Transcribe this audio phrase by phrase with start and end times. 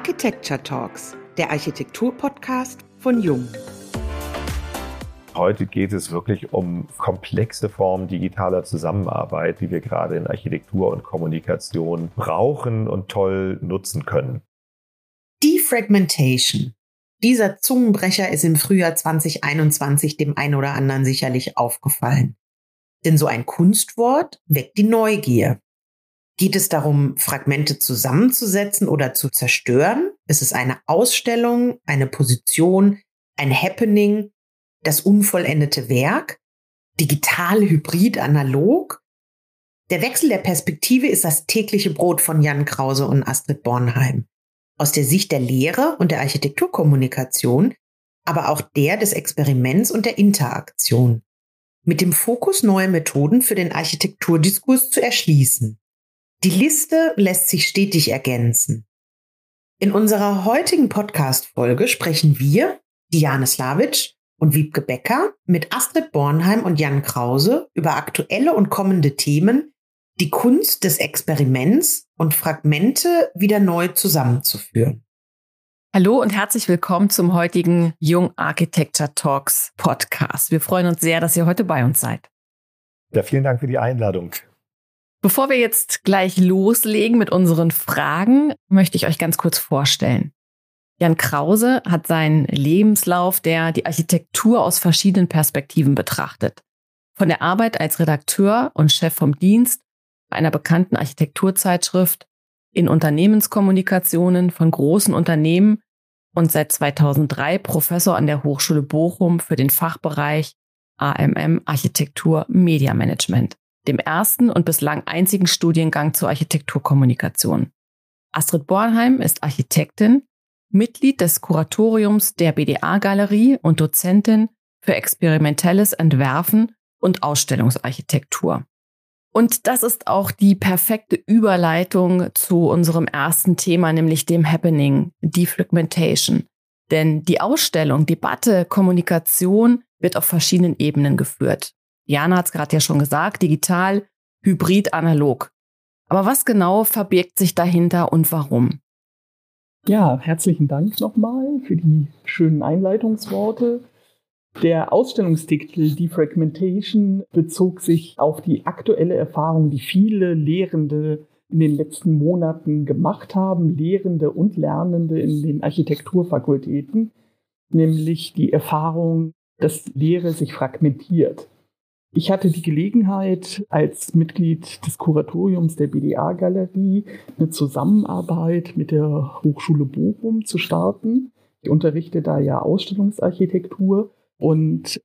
[0.00, 3.46] Architecture Talks, der Architektur-Podcast von Jung.
[5.34, 11.02] Heute geht es wirklich um komplexe Formen digitaler Zusammenarbeit, wie wir gerade in Architektur und
[11.02, 14.40] Kommunikation brauchen und toll nutzen können.
[15.44, 16.72] Defragmentation.
[17.22, 22.36] Dieser Zungenbrecher ist im Frühjahr 2021 dem einen oder anderen sicherlich aufgefallen.
[23.04, 25.60] Denn so ein Kunstwort weckt die Neugier.
[26.40, 30.10] Geht es darum, Fragmente zusammenzusetzen oder zu zerstören?
[30.26, 32.98] Ist es eine Ausstellung, eine Position,
[33.36, 34.32] ein Happening,
[34.82, 36.38] das unvollendete Werk?
[36.98, 39.02] Digital, hybrid, analog?
[39.90, 44.24] Der Wechsel der Perspektive ist das tägliche Brot von Jan Krause und Astrid Bornheim.
[44.78, 47.74] Aus der Sicht der Lehre und der Architekturkommunikation,
[48.24, 51.20] aber auch der des Experiments und der Interaktion.
[51.84, 55.76] Mit dem Fokus, neue Methoden für den Architekturdiskurs zu erschließen.
[56.42, 58.86] Die Liste lässt sich stetig ergänzen.
[59.78, 62.80] In unserer heutigen Podcast-Folge sprechen wir,
[63.12, 69.16] Diane Slavic und Wiebke Becker, mit Astrid Bornheim und Jan Krause über aktuelle und kommende
[69.16, 69.74] Themen,
[70.18, 75.04] die Kunst des Experiments und Fragmente wieder neu zusammenzuführen.
[75.94, 80.50] Hallo und herzlich willkommen zum heutigen Jung Architecture Talks Podcast.
[80.50, 82.30] Wir freuen uns sehr, dass ihr heute bei uns seid.
[83.12, 84.32] Ja, vielen Dank für die Einladung.
[85.22, 90.32] Bevor wir jetzt gleich loslegen mit unseren Fragen, möchte ich euch ganz kurz vorstellen.
[90.98, 96.62] Jan Krause hat seinen Lebenslauf, der die Architektur aus verschiedenen Perspektiven betrachtet.
[97.14, 99.82] Von der Arbeit als Redakteur und Chef vom Dienst
[100.30, 102.26] bei einer bekannten Architekturzeitschrift,
[102.72, 105.82] in Unternehmenskommunikationen von großen Unternehmen
[106.34, 110.54] und seit 2003 Professor an der Hochschule Bochum für den Fachbereich
[110.98, 117.70] AMM Architektur Media Management dem ersten und bislang einzigen Studiengang zur Architekturkommunikation.
[118.32, 120.22] Astrid Bornheim ist Architektin,
[120.70, 124.48] Mitglied des Kuratoriums der BDA-Galerie und Dozentin
[124.82, 128.64] für experimentelles Entwerfen und Ausstellungsarchitektur.
[129.32, 136.44] Und das ist auch die perfekte Überleitung zu unserem ersten Thema, nämlich dem Happening, Defragmentation.
[136.90, 141.74] Denn die Ausstellung, Debatte, Kommunikation wird auf verschiedenen Ebenen geführt.
[142.10, 144.04] Jana hat es gerade ja schon gesagt, digital,
[144.42, 145.52] hybrid, analog.
[146.08, 148.80] Aber was genau verbirgt sich dahinter und warum?
[149.86, 153.84] Ja, herzlichen Dank nochmal für die schönen Einleitungsworte.
[154.60, 162.14] Der Ausstellungstitel Defragmentation bezog sich auf die aktuelle Erfahrung, die viele Lehrende in den letzten
[162.14, 167.12] Monaten gemacht haben, Lehrende und Lernende in den Architekturfakultäten,
[167.72, 171.46] nämlich die Erfahrung, dass Lehre sich fragmentiert.
[172.12, 177.04] Ich hatte die Gelegenheit, als Mitglied des Kuratoriums der BDA-Galerie
[177.38, 181.30] eine Zusammenarbeit mit der Hochschule Bochum zu starten.
[181.62, 185.00] Ich unterrichte da ja Ausstellungsarchitektur und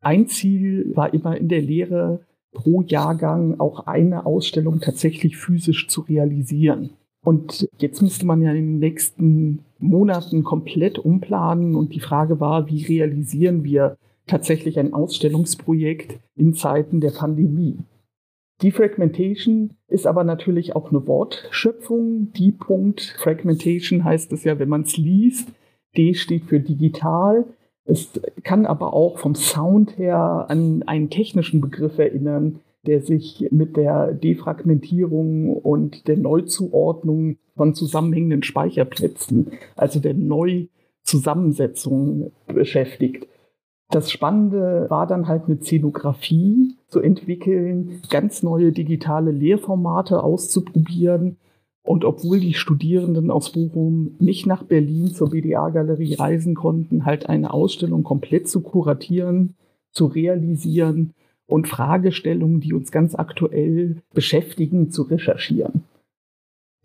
[0.00, 6.00] ein Ziel war immer in der Lehre, pro Jahrgang auch eine Ausstellung tatsächlich physisch zu
[6.00, 6.90] realisieren.
[7.22, 12.68] Und jetzt müsste man ja in den nächsten Monaten komplett umplanen und die Frage war,
[12.68, 13.96] wie realisieren wir
[14.28, 17.78] tatsächlich ein Ausstellungsprojekt in Zeiten der Pandemie.
[18.62, 22.32] Defragmentation ist aber natürlich auch eine Wortschöpfung.
[22.32, 25.48] Die Punkt Fragmentation heißt es ja, wenn man es liest.
[25.96, 27.44] D steht für digital.
[27.84, 28.10] Es
[28.42, 34.12] kann aber auch vom Sound her an einen technischen Begriff erinnern, der sich mit der
[34.12, 43.26] Defragmentierung und der Neuzuordnung von zusammenhängenden Speicherplätzen, also der Neuzusammensetzung beschäftigt.
[43.90, 51.38] Das Spannende war dann halt eine Szenografie zu entwickeln, ganz neue digitale Lehrformate auszuprobieren.
[51.82, 57.54] Und obwohl die Studierenden aus Bochum nicht nach Berlin zur BDA-Galerie reisen konnten, halt eine
[57.54, 59.54] Ausstellung komplett zu kuratieren,
[59.90, 61.14] zu realisieren
[61.46, 65.84] und Fragestellungen, die uns ganz aktuell beschäftigen, zu recherchieren.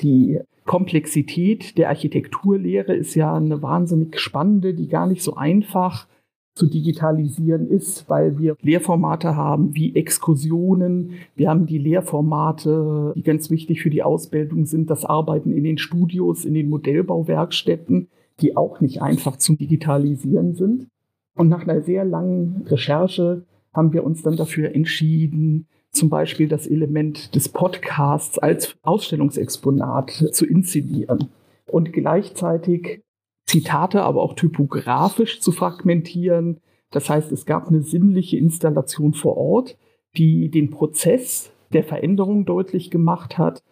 [0.01, 6.07] Die Komplexität der Architekturlehre ist ja eine wahnsinnig spannende, die gar nicht so einfach
[6.55, 11.11] zu digitalisieren ist, weil wir Lehrformate haben wie Exkursionen.
[11.35, 15.77] Wir haben die Lehrformate, die ganz wichtig für die Ausbildung sind, das Arbeiten in den
[15.77, 18.09] Studios, in den Modellbauwerkstätten,
[18.39, 20.87] die auch nicht einfach zu digitalisieren sind.
[21.35, 26.67] Und nach einer sehr langen Recherche haben wir uns dann dafür entschieden, zum Beispiel das
[26.67, 31.29] Element des Podcasts als Ausstellungsexponat zu inszenieren
[31.65, 33.01] und gleichzeitig
[33.45, 36.59] Zitate, aber auch typografisch zu fragmentieren.
[36.91, 39.77] Das heißt, es gab eine sinnliche Installation vor Ort,
[40.15, 43.63] die den Prozess der Veränderung deutlich gemacht hat.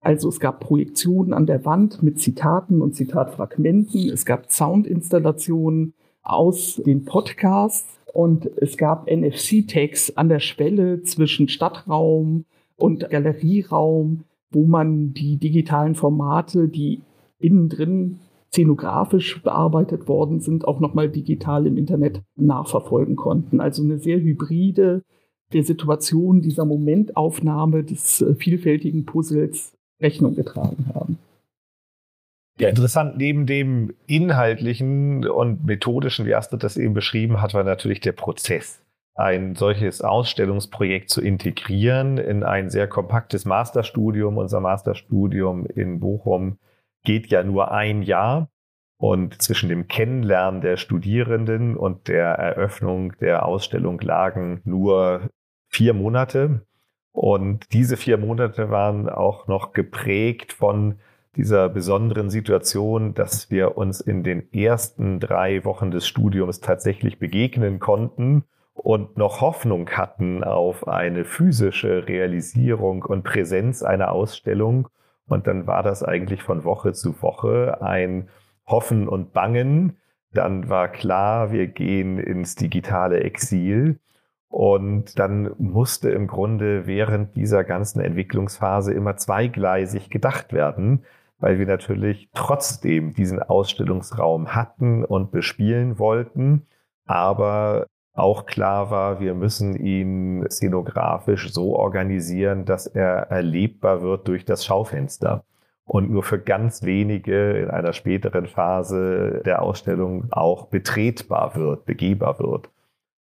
[0.00, 4.10] Also es gab Projektionen an der Wand mit Zitaten und Zitatfragmenten.
[4.10, 12.44] Es gab Soundinstallationen aus den Podcasts und es gab NFC-Tags an der Schwelle zwischen Stadtraum
[12.76, 17.00] und Galerieraum, wo man die digitalen Formate, die
[17.38, 18.20] innen drin
[18.52, 23.60] szenografisch bearbeitet worden sind, auch nochmal digital im Internet nachverfolgen konnten.
[23.60, 25.02] Also eine sehr hybride
[25.52, 31.18] der Situation dieser Momentaufnahme des äh, vielfältigen Puzzles Rechnung getragen haben.
[32.58, 33.16] Ja, interessant.
[33.16, 38.82] Neben dem inhaltlichen und methodischen, wie Astrid das eben beschrieben hat, war natürlich der Prozess.
[39.14, 44.38] Ein solches Ausstellungsprojekt zu integrieren in ein sehr kompaktes Masterstudium.
[44.38, 46.58] Unser Masterstudium in Bochum
[47.04, 48.50] geht ja nur ein Jahr.
[49.00, 55.30] Und zwischen dem Kennenlernen der Studierenden und der Eröffnung der Ausstellung lagen nur
[55.68, 56.66] vier Monate.
[57.12, 60.98] Und diese vier Monate waren auch noch geprägt von
[61.36, 67.78] dieser besonderen Situation, dass wir uns in den ersten drei Wochen des Studiums tatsächlich begegnen
[67.78, 74.88] konnten und noch Hoffnung hatten auf eine physische Realisierung und Präsenz einer Ausstellung.
[75.28, 78.28] Und dann war das eigentlich von Woche zu Woche ein
[78.66, 79.96] Hoffen und Bangen.
[80.32, 84.00] Dann war klar, wir gehen ins digitale Exil.
[84.48, 91.04] Und dann musste im Grunde während dieser ganzen Entwicklungsphase immer zweigleisig gedacht werden,
[91.38, 96.66] weil wir natürlich trotzdem diesen Ausstellungsraum hatten und bespielen wollten,
[97.04, 97.86] aber
[98.18, 104.64] auch klar war, wir müssen ihn szenografisch so organisieren, dass er erlebbar wird durch das
[104.64, 105.44] Schaufenster
[105.84, 112.38] und nur für ganz wenige in einer späteren Phase der Ausstellung auch betretbar wird, begehbar
[112.38, 112.70] wird.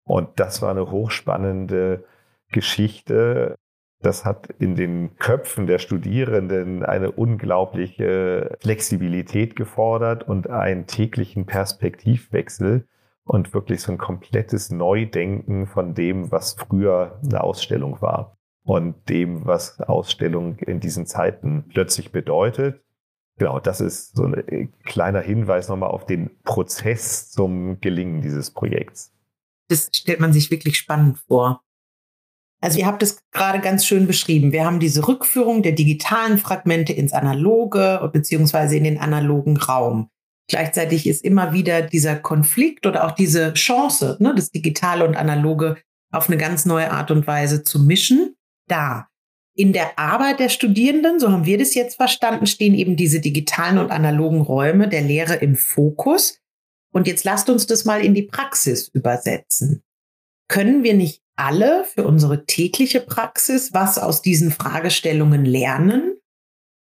[0.03, 2.03] Und das war eine hochspannende
[2.51, 3.55] Geschichte.
[4.01, 12.87] Das hat in den Köpfen der Studierenden eine unglaubliche Flexibilität gefordert und einen täglichen Perspektivwechsel
[13.31, 19.45] und wirklich so ein komplettes Neudenken von dem, was früher eine Ausstellung war und dem,
[19.45, 22.81] was Ausstellung in diesen Zeiten plötzlich bedeutet.
[23.37, 29.13] Genau, das ist so ein kleiner Hinweis nochmal auf den Prozess zum Gelingen dieses Projekts
[29.71, 31.63] das stellt man sich wirklich spannend vor.
[32.59, 34.51] Also ihr habt es gerade ganz schön beschrieben.
[34.51, 40.09] Wir haben diese Rückführung der digitalen Fragmente ins analoge beziehungsweise in den analogen Raum.
[40.51, 45.77] Gleichzeitig ist immer wieder dieser Konflikt oder auch diese Chance, ne, das Digitale und Analoge
[46.11, 48.35] auf eine ganz neue Art und Weise zu mischen,
[48.67, 49.07] da.
[49.55, 53.77] In der Arbeit der Studierenden, so haben wir das jetzt verstanden, stehen eben diese digitalen
[53.77, 56.41] und analogen Räume der Lehre im Fokus.
[56.91, 59.83] Und jetzt lasst uns das mal in die Praxis übersetzen.
[60.49, 66.17] Können wir nicht alle für unsere tägliche Praxis was aus diesen Fragestellungen lernen?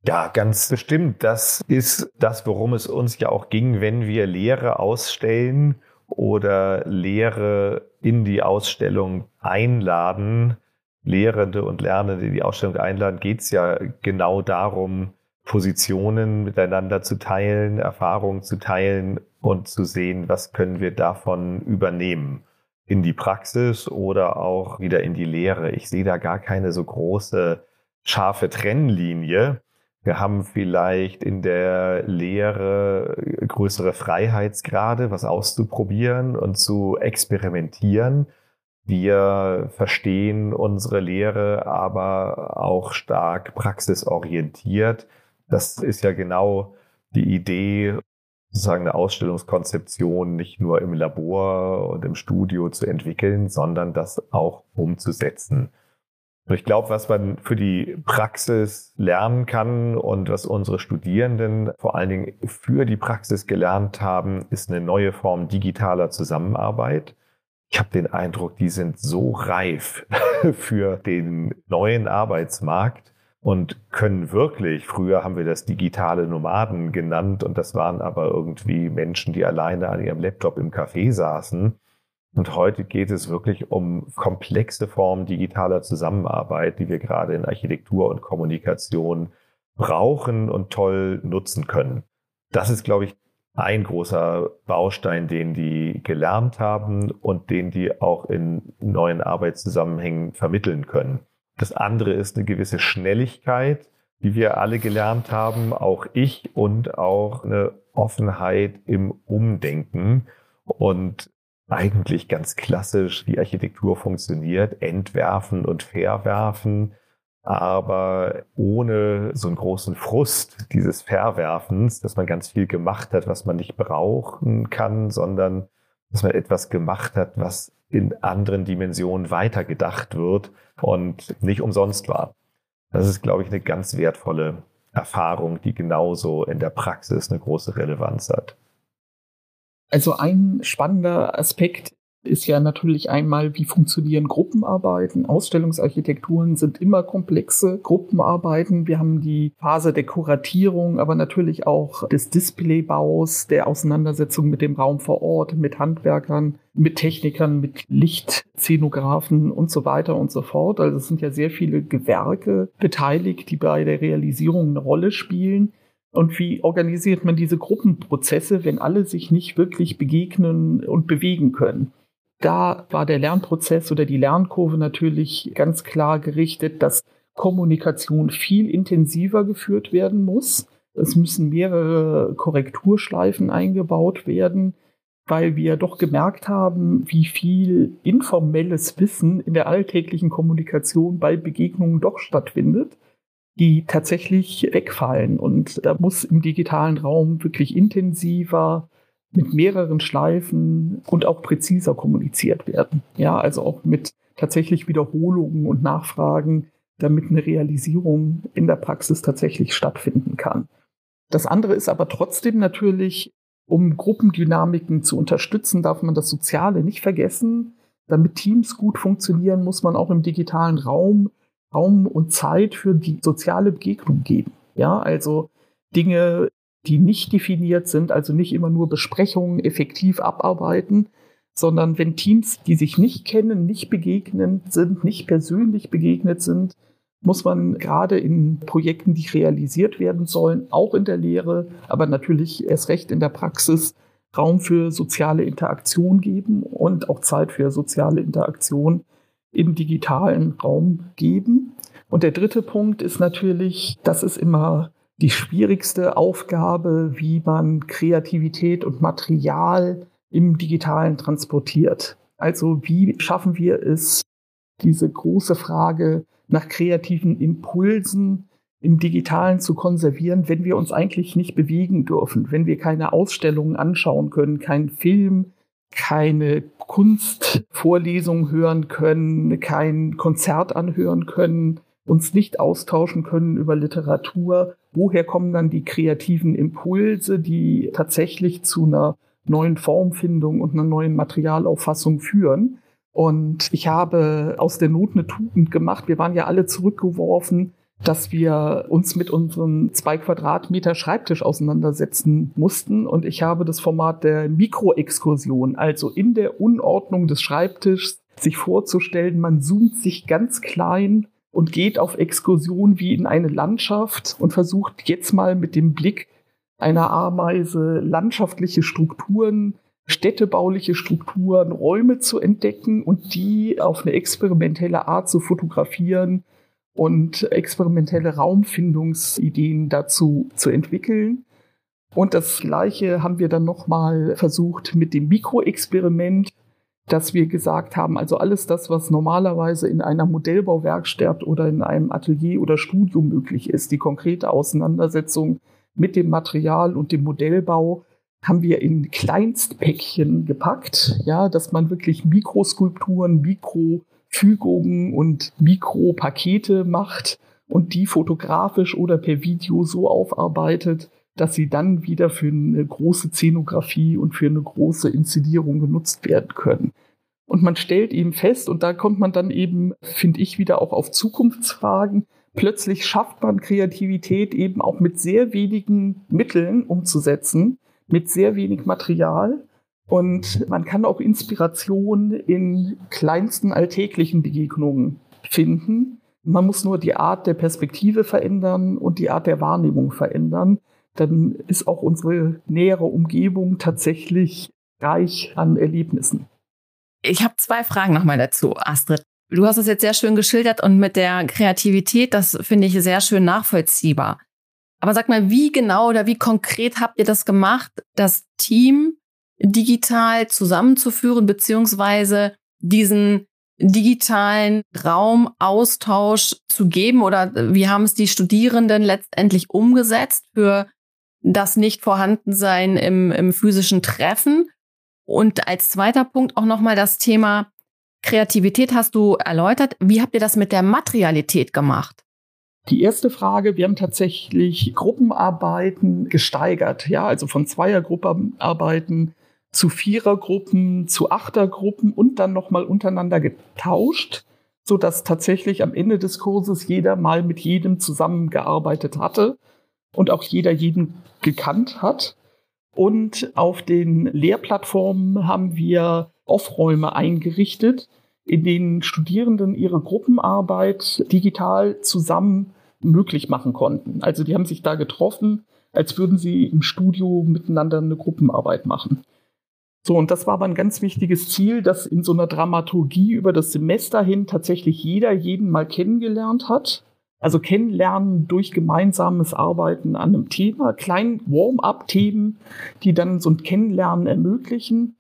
[0.05, 1.23] Ja, ganz bestimmt.
[1.23, 5.77] Das ist das, worum es uns ja auch ging, wenn wir Lehre ausstellen
[6.09, 10.57] oder Lehre in die Ausstellung einladen.
[11.05, 15.15] Lehrende und Lernende in die Ausstellung einladen, geht es ja genau darum,
[15.45, 22.45] Positionen miteinander zu teilen, Erfahrungen zu teilen und zu sehen, was können wir davon übernehmen
[22.87, 25.71] in die Praxis oder auch wieder in die Lehre.
[25.71, 27.65] Ich sehe da gar keine so große
[28.05, 29.61] scharfe Trennlinie.
[30.05, 33.17] Wir haben vielleicht in der Lehre
[33.47, 38.27] größere Freiheitsgrade, was auszuprobieren und zu experimentieren.
[38.85, 45.07] Wir verstehen unsere Lehre aber auch stark praxisorientiert.
[45.49, 46.75] Das ist ja genau
[47.15, 47.99] die Idee,
[48.51, 54.65] sozusagen eine Ausstellungskonzeption nicht nur im Labor und im Studio zu entwickeln, sondern das auch
[54.75, 55.71] umzusetzen.
[56.47, 61.95] Und ich glaube, was man für die Praxis lernen kann und was unsere Studierenden vor
[61.95, 67.15] allen Dingen für die Praxis gelernt haben, ist eine neue Form digitaler Zusammenarbeit.
[67.69, 70.07] Ich habe den Eindruck, die sind so reif
[70.53, 77.59] für den neuen Arbeitsmarkt, und können wirklich, früher haben wir das digitale Nomaden genannt und
[77.59, 81.75] das waren aber irgendwie Menschen, die alleine an ihrem Laptop im Café saßen.
[82.35, 88.09] Und heute geht es wirklich um komplexe Formen digitaler Zusammenarbeit, die wir gerade in Architektur
[88.09, 89.33] und Kommunikation
[89.77, 92.05] brauchen und toll nutzen können.
[92.51, 93.17] Das ist, glaube ich,
[93.55, 100.87] ein großer Baustein, den die gelernt haben und den die auch in neuen Arbeitszusammenhängen vermitteln
[100.87, 101.21] können.
[101.59, 103.91] Das andere ist eine gewisse Schnelligkeit,
[104.23, 110.29] die wir alle gelernt haben, auch ich und auch eine Offenheit im Umdenken
[110.65, 111.31] und
[111.73, 116.95] eigentlich ganz klassisch, wie Architektur funktioniert, entwerfen und verwerfen,
[117.43, 123.45] aber ohne so einen großen Frust dieses Verwerfens, dass man ganz viel gemacht hat, was
[123.45, 125.69] man nicht brauchen kann, sondern
[126.11, 132.35] dass man etwas gemacht hat, was in anderen Dimensionen weitergedacht wird und nicht umsonst war.
[132.91, 134.63] Das ist, glaube ich, eine ganz wertvolle
[134.93, 138.57] Erfahrung, die genauso in der Praxis eine große Relevanz hat.
[139.93, 141.93] Also ein spannender Aspekt
[142.25, 145.27] ist ja natürlich einmal, wie funktionieren Gruppenarbeiten.
[145.27, 148.87] Ausstellungsarchitekturen sind immer komplexe Gruppenarbeiten.
[148.87, 154.77] Wir haben die Phase der Kuratierung, aber natürlich auch des Displaybaus, der Auseinandersetzung mit dem
[154.77, 160.81] Raum vor Ort, mit Handwerkern, mit Technikern, mit Lichtszenografen und so weiter und so fort.
[160.81, 165.75] Also es sind ja sehr viele Gewerke beteiligt, die bei der Realisierung eine Rolle spielen.
[166.13, 171.93] Und wie organisiert man diese Gruppenprozesse, wenn alle sich nicht wirklich begegnen und bewegen können?
[172.41, 177.03] Da war der Lernprozess oder die Lernkurve natürlich ganz klar gerichtet, dass
[177.35, 180.67] Kommunikation viel intensiver geführt werden muss.
[180.93, 184.75] Es müssen mehrere Korrekturschleifen eingebaut werden,
[185.27, 192.01] weil wir doch gemerkt haben, wie viel informelles Wissen in der alltäglichen Kommunikation bei Begegnungen
[192.01, 192.99] doch stattfindet,
[193.55, 195.39] die tatsächlich wegfallen.
[195.39, 198.89] Und da muss im digitalen Raum wirklich intensiver
[199.33, 203.03] mit mehreren Schleifen und auch präziser kommuniziert werden.
[203.17, 209.75] Ja, also auch mit tatsächlich Wiederholungen und Nachfragen, damit eine Realisierung in der Praxis tatsächlich
[209.75, 210.69] stattfinden kann.
[211.31, 213.33] Das andere ist aber trotzdem natürlich,
[213.67, 217.75] um Gruppendynamiken zu unterstützen, darf man das Soziale nicht vergessen.
[218.07, 221.31] Damit Teams gut funktionieren, muss man auch im digitalen Raum
[221.75, 224.53] Raum und Zeit für die soziale Begegnung geben.
[224.75, 225.51] Ja, also
[225.95, 226.49] Dinge
[226.87, 231.09] die nicht definiert sind, also nicht immer nur Besprechungen effektiv abarbeiten,
[231.55, 236.75] sondern wenn Teams, die sich nicht kennen, nicht begegnen sind, nicht persönlich begegnet sind,
[237.21, 242.69] muss man gerade in Projekten, die realisiert werden sollen, auch in der Lehre, aber natürlich
[242.69, 243.95] erst recht in der Praxis,
[244.37, 249.05] Raum für soziale Interaktion geben und auch Zeit für soziale Interaktion
[249.53, 251.75] im digitalen Raum geben.
[252.09, 258.85] Und der dritte Punkt ist natürlich, dass es immer die schwierigste Aufgabe, wie man Kreativität
[258.85, 262.17] und Material im digitalen transportiert.
[262.39, 264.23] Also wie schaffen wir es,
[264.83, 268.49] diese große Frage nach kreativen Impulsen
[268.81, 273.77] im digitalen zu konservieren, wenn wir uns eigentlich nicht bewegen dürfen, wenn wir keine Ausstellungen
[273.77, 275.53] anschauen können, keinen Film,
[275.93, 285.25] keine Kunstvorlesung hören können, kein Konzert anhören können, uns nicht austauschen können über Literatur, woher
[285.25, 292.21] kommen dann die kreativen Impulse, die tatsächlich zu einer neuen Formfindung und einer neuen Materialauffassung
[292.21, 292.79] führen.
[293.13, 296.09] Und ich habe aus der Not eine Tugend gemacht.
[296.09, 303.07] Wir waren ja alle zurückgeworfen, dass wir uns mit unserem zwei Quadratmeter Schreibtisch auseinandersetzen mussten.
[303.07, 309.39] Und ich habe das Format der Mikroexkursion, also in der Unordnung des Schreibtischs, sich vorzustellen,
[309.39, 315.09] man zoomt sich ganz klein und geht auf Exkursion wie in eine Landschaft und versucht
[315.09, 316.29] jetzt mal mit dem Blick
[316.79, 319.75] einer Ameise landschaftliche Strukturen,
[320.07, 326.43] städtebauliche Strukturen, Räume zu entdecken und die auf eine experimentelle Art zu fotografieren
[326.95, 331.45] und experimentelle Raumfindungsideen dazu zu entwickeln.
[332.15, 336.53] Und das Gleiche haben wir dann nochmal versucht mit dem Mikroexperiment,
[337.09, 342.13] dass wir gesagt haben, also alles das, was normalerweise in einer Modellbauwerkstatt oder in einem
[342.13, 345.61] Atelier oder Studio möglich ist, die konkrete Auseinandersetzung
[345.95, 348.05] mit dem Material und dem Modellbau,
[348.43, 353.43] haben wir in Kleinstpäckchen gepackt, ja, dass man wirklich Mikroskulpturen,
[354.33, 362.03] Mikrofügungen und Mikropakete macht und die fotografisch oder per Video so aufarbeitet, dass sie dann
[362.03, 366.93] wieder für eine große Szenografie und für eine große Inszenierung genutzt werden können.
[367.47, 370.93] Und man stellt eben fest, und da kommt man dann eben, finde ich, wieder auch
[370.93, 378.55] auf Zukunftsfragen, plötzlich schafft man Kreativität eben auch mit sehr wenigen Mitteln umzusetzen, mit sehr
[378.57, 379.65] wenig Material.
[380.07, 386.21] Und man kann auch Inspiration in kleinsten alltäglichen Begegnungen finden.
[386.43, 390.79] Man muss nur die Art der Perspektive verändern und die Art der Wahrnehmung verändern
[391.15, 396.47] dann ist auch unsere nähere Umgebung tatsächlich reich an Erlebnissen.
[397.23, 399.23] Ich habe zwei Fragen nochmal dazu, Astrid.
[399.51, 403.21] Du hast es jetzt sehr schön geschildert und mit der Kreativität, das finde ich sehr
[403.21, 404.41] schön nachvollziehbar.
[405.01, 409.19] Aber sag mal, wie genau oder wie konkret habt ihr das gemacht, das Team
[409.63, 413.47] digital zusammenzuführen, beziehungsweise diesen
[413.79, 420.87] digitalen Raumaustausch zu geben oder wie haben es die Studierenden letztendlich umgesetzt für
[421.41, 424.69] das Nicht-Vorhandensein im, im physischen Treffen?
[425.25, 427.71] Und als zweiter Punkt auch nochmal das Thema
[428.23, 429.97] Kreativität hast du erläutert.
[429.99, 432.25] Wie habt ihr das mit der Materialität gemacht?
[432.89, 439.35] Die erste Frage, wir haben tatsächlich Gruppenarbeiten gesteigert, ja, also von Zweiergruppenarbeiten
[439.73, 444.45] zu Vierergruppen, zu Achtergruppen und dann nochmal untereinander getauscht,
[444.85, 449.59] so dass tatsächlich am Ende des Kurses jeder mal mit jedem zusammengearbeitet hatte
[450.15, 452.37] und auch jeder jeden gekannt hat.
[452.95, 458.09] Und auf den Lehrplattformen haben wir Offräume eingerichtet,
[458.45, 464.23] in denen Studierenden ihre Gruppenarbeit digital zusammen möglich machen konnten.
[464.23, 469.23] Also die haben sich da getroffen, als würden sie im Studio miteinander eine Gruppenarbeit machen.
[470.05, 473.53] So, und das war aber ein ganz wichtiges Ziel, dass in so einer Dramaturgie über
[473.53, 477.05] das Semester hin tatsächlich jeder jeden mal kennengelernt hat.
[477.39, 482.59] Also kennenlernen durch gemeinsames Arbeiten an einem Thema, kleinen Warm-up-Themen,
[483.03, 485.17] die dann so ein Kennenlernen ermöglichen.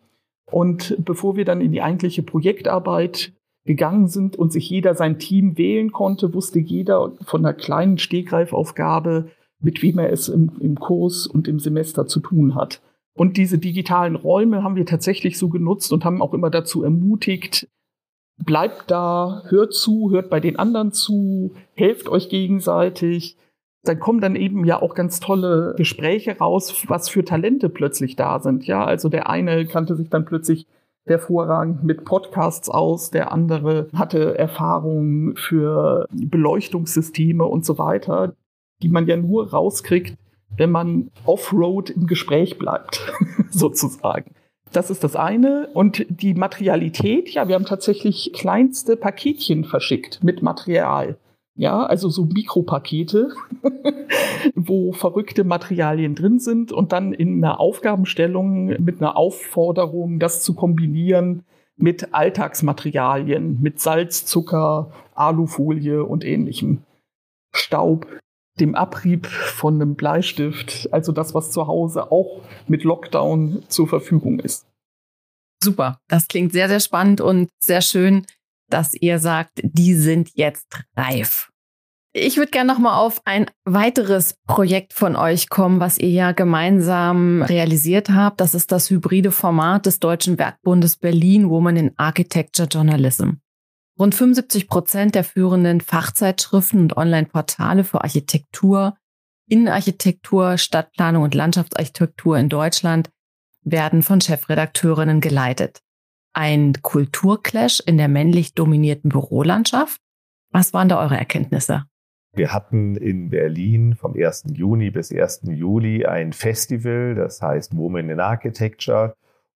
[0.50, 3.32] Und bevor wir dann in die eigentliche Projektarbeit
[3.64, 9.28] gegangen sind und sich jeder sein Team wählen konnte, wusste jeder von einer kleinen Stehgreifaufgabe,
[9.60, 12.80] mit wem er es im, im Kurs und im Semester zu tun hat.
[13.14, 17.68] Und diese digitalen Räume haben wir tatsächlich so genutzt und haben auch immer dazu ermutigt,
[18.38, 23.36] bleibt da, hört zu, hört bei den anderen zu, helft euch gegenseitig.
[23.84, 28.40] Dann kommen dann eben ja auch ganz tolle Gespräche raus, was für Talente plötzlich da
[28.40, 28.66] sind.
[28.66, 30.66] Ja, also der eine kannte sich dann plötzlich
[31.04, 38.34] hervorragend mit Podcasts aus, der andere hatte Erfahrungen für Beleuchtungssysteme und so weiter,
[38.82, 40.16] die man ja nur rauskriegt,
[40.56, 43.00] wenn man off-road im Gespräch bleibt,
[43.50, 44.34] sozusagen.
[44.72, 45.68] Das ist das eine.
[45.74, 51.18] Und die Materialität, ja, wir haben tatsächlich kleinste Paketchen verschickt mit Material.
[51.54, 53.28] Ja, also so Mikropakete,
[54.54, 60.54] wo verrückte Materialien drin sind und dann in einer Aufgabenstellung mit einer Aufforderung, das zu
[60.54, 61.44] kombinieren
[61.76, 66.84] mit Alltagsmaterialien, mit Salz, Zucker, Alufolie und ähnlichem.
[67.54, 68.06] Staub,
[68.60, 74.40] dem Abrieb von einem Bleistift, also das, was zu Hause auch mit Lockdown zur Verfügung
[74.40, 74.66] ist.
[75.62, 78.26] Super, das klingt sehr, sehr spannend und sehr schön,
[78.68, 81.50] dass ihr sagt, die sind jetzt reif.
[82.14, 86.32] Ich würde gerne noch mal auf ein weiteres Projekt von euch kommen, was ihr ja
[86.32, 88.40] gemeinsam realisiert habt.
[88.42, 93.30] Das ist das hybride Format des Deutschen Werkbundes Berlin Women in Architecture Journalism.
[94.02, 98.96] Rund 75 Prozent der führenden Fachzeitschriften und Online-Portale für Architektur,
[99.48, 103.10] Innenarchitektur, Stadtplanung und Landschaftsarchitektur in Deutschland
[103.62, 105.82] werden von Chefredakteurinnen geleitet.
[106.32, 110.00] Ein Kulturclash in der männlich dominierten Bürolandschaft?
[110.50, 111.84] Was waren da eure Erkenntnisse?
[112.34, 114.46] Wir hatten in Berlin vom 1.
[114.52, 115.42] Juni bis 1.
[115.44, 119.14] Juli ein Festival, das heißt Women in Architecture.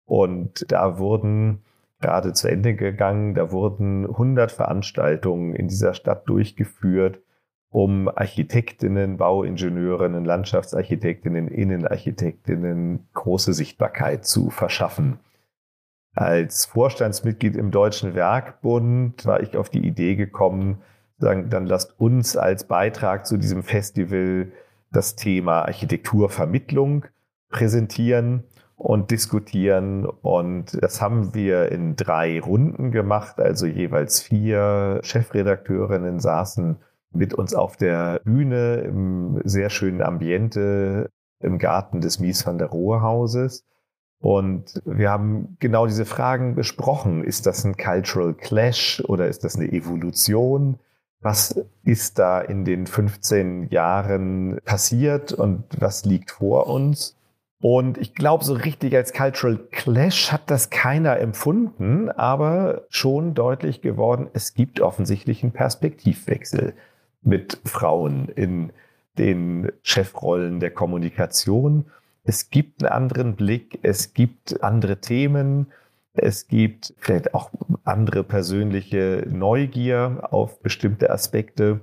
[0.04, 1.62] Und da wurden
[2.02, 3.34] gerade zu Ende gegangen.
[3.34, 7.20] Da wurden 100 Veranstaltungen in dieser Stadt durchgeführt,
[7.70, 15.18] um Architektinnen, Bauingenieurinnen, Landschaftsarchitektinnen, Innenarchitektinnen große Sichtbarkeit zu verschaffen.
[16.14, 20.82] Als Vorstandsmitglied im Deutschen Werkbund war ich auf die Idee gekommen,
[21.16, 24.52] sagen, dann lasst uns als Beitrag zu diesem Festival
[24.90, 27.06] das Thema Architekturvermittlung
[27.48, 28.44] präsentieren
[28.76, 30.06] und diskutieren.
[30.06, 33.38] Und das haben wir in drei Runden gemacht.
[33.38, 36.76] Also jeweils vier Chefredakteurinnen saßen
[37.12, 42.68] mit uns auf der Bühne im sehr schönen Ambiente im Garten des Mies van der
[42.68, 43.64] Rohe Hauses.
[44.20, 47.24] Und wir haben genau diese Fragen besprochen.
[47.24, 50.78] Ist das ein Cultural Clash oder ist das eine Evolution?
[51.20, 57.16] Was ist da in den 15 Jahren passiert und was liegt vor uns?
[57.62, 63.82] Und ich glaube, so richtig als Cultural Clash hat das keiner empfunden, aber schon deutlich
[63.82, 66.74] geworden, es gibt offensichtlich einen Perspektivwechsel
[67.22, 68.72] mit Frauen in
[69.16, 71.86] den Chefrollen der Kommunikation.
[72.24, 75.68] Es gibt einen anderen Blick, es gibt andere Themen,
[76.14, 77.52] es gibt vielleicht auch
[77.84, 81.82] andere persönliche Neugier auf bestimmte Aspekte.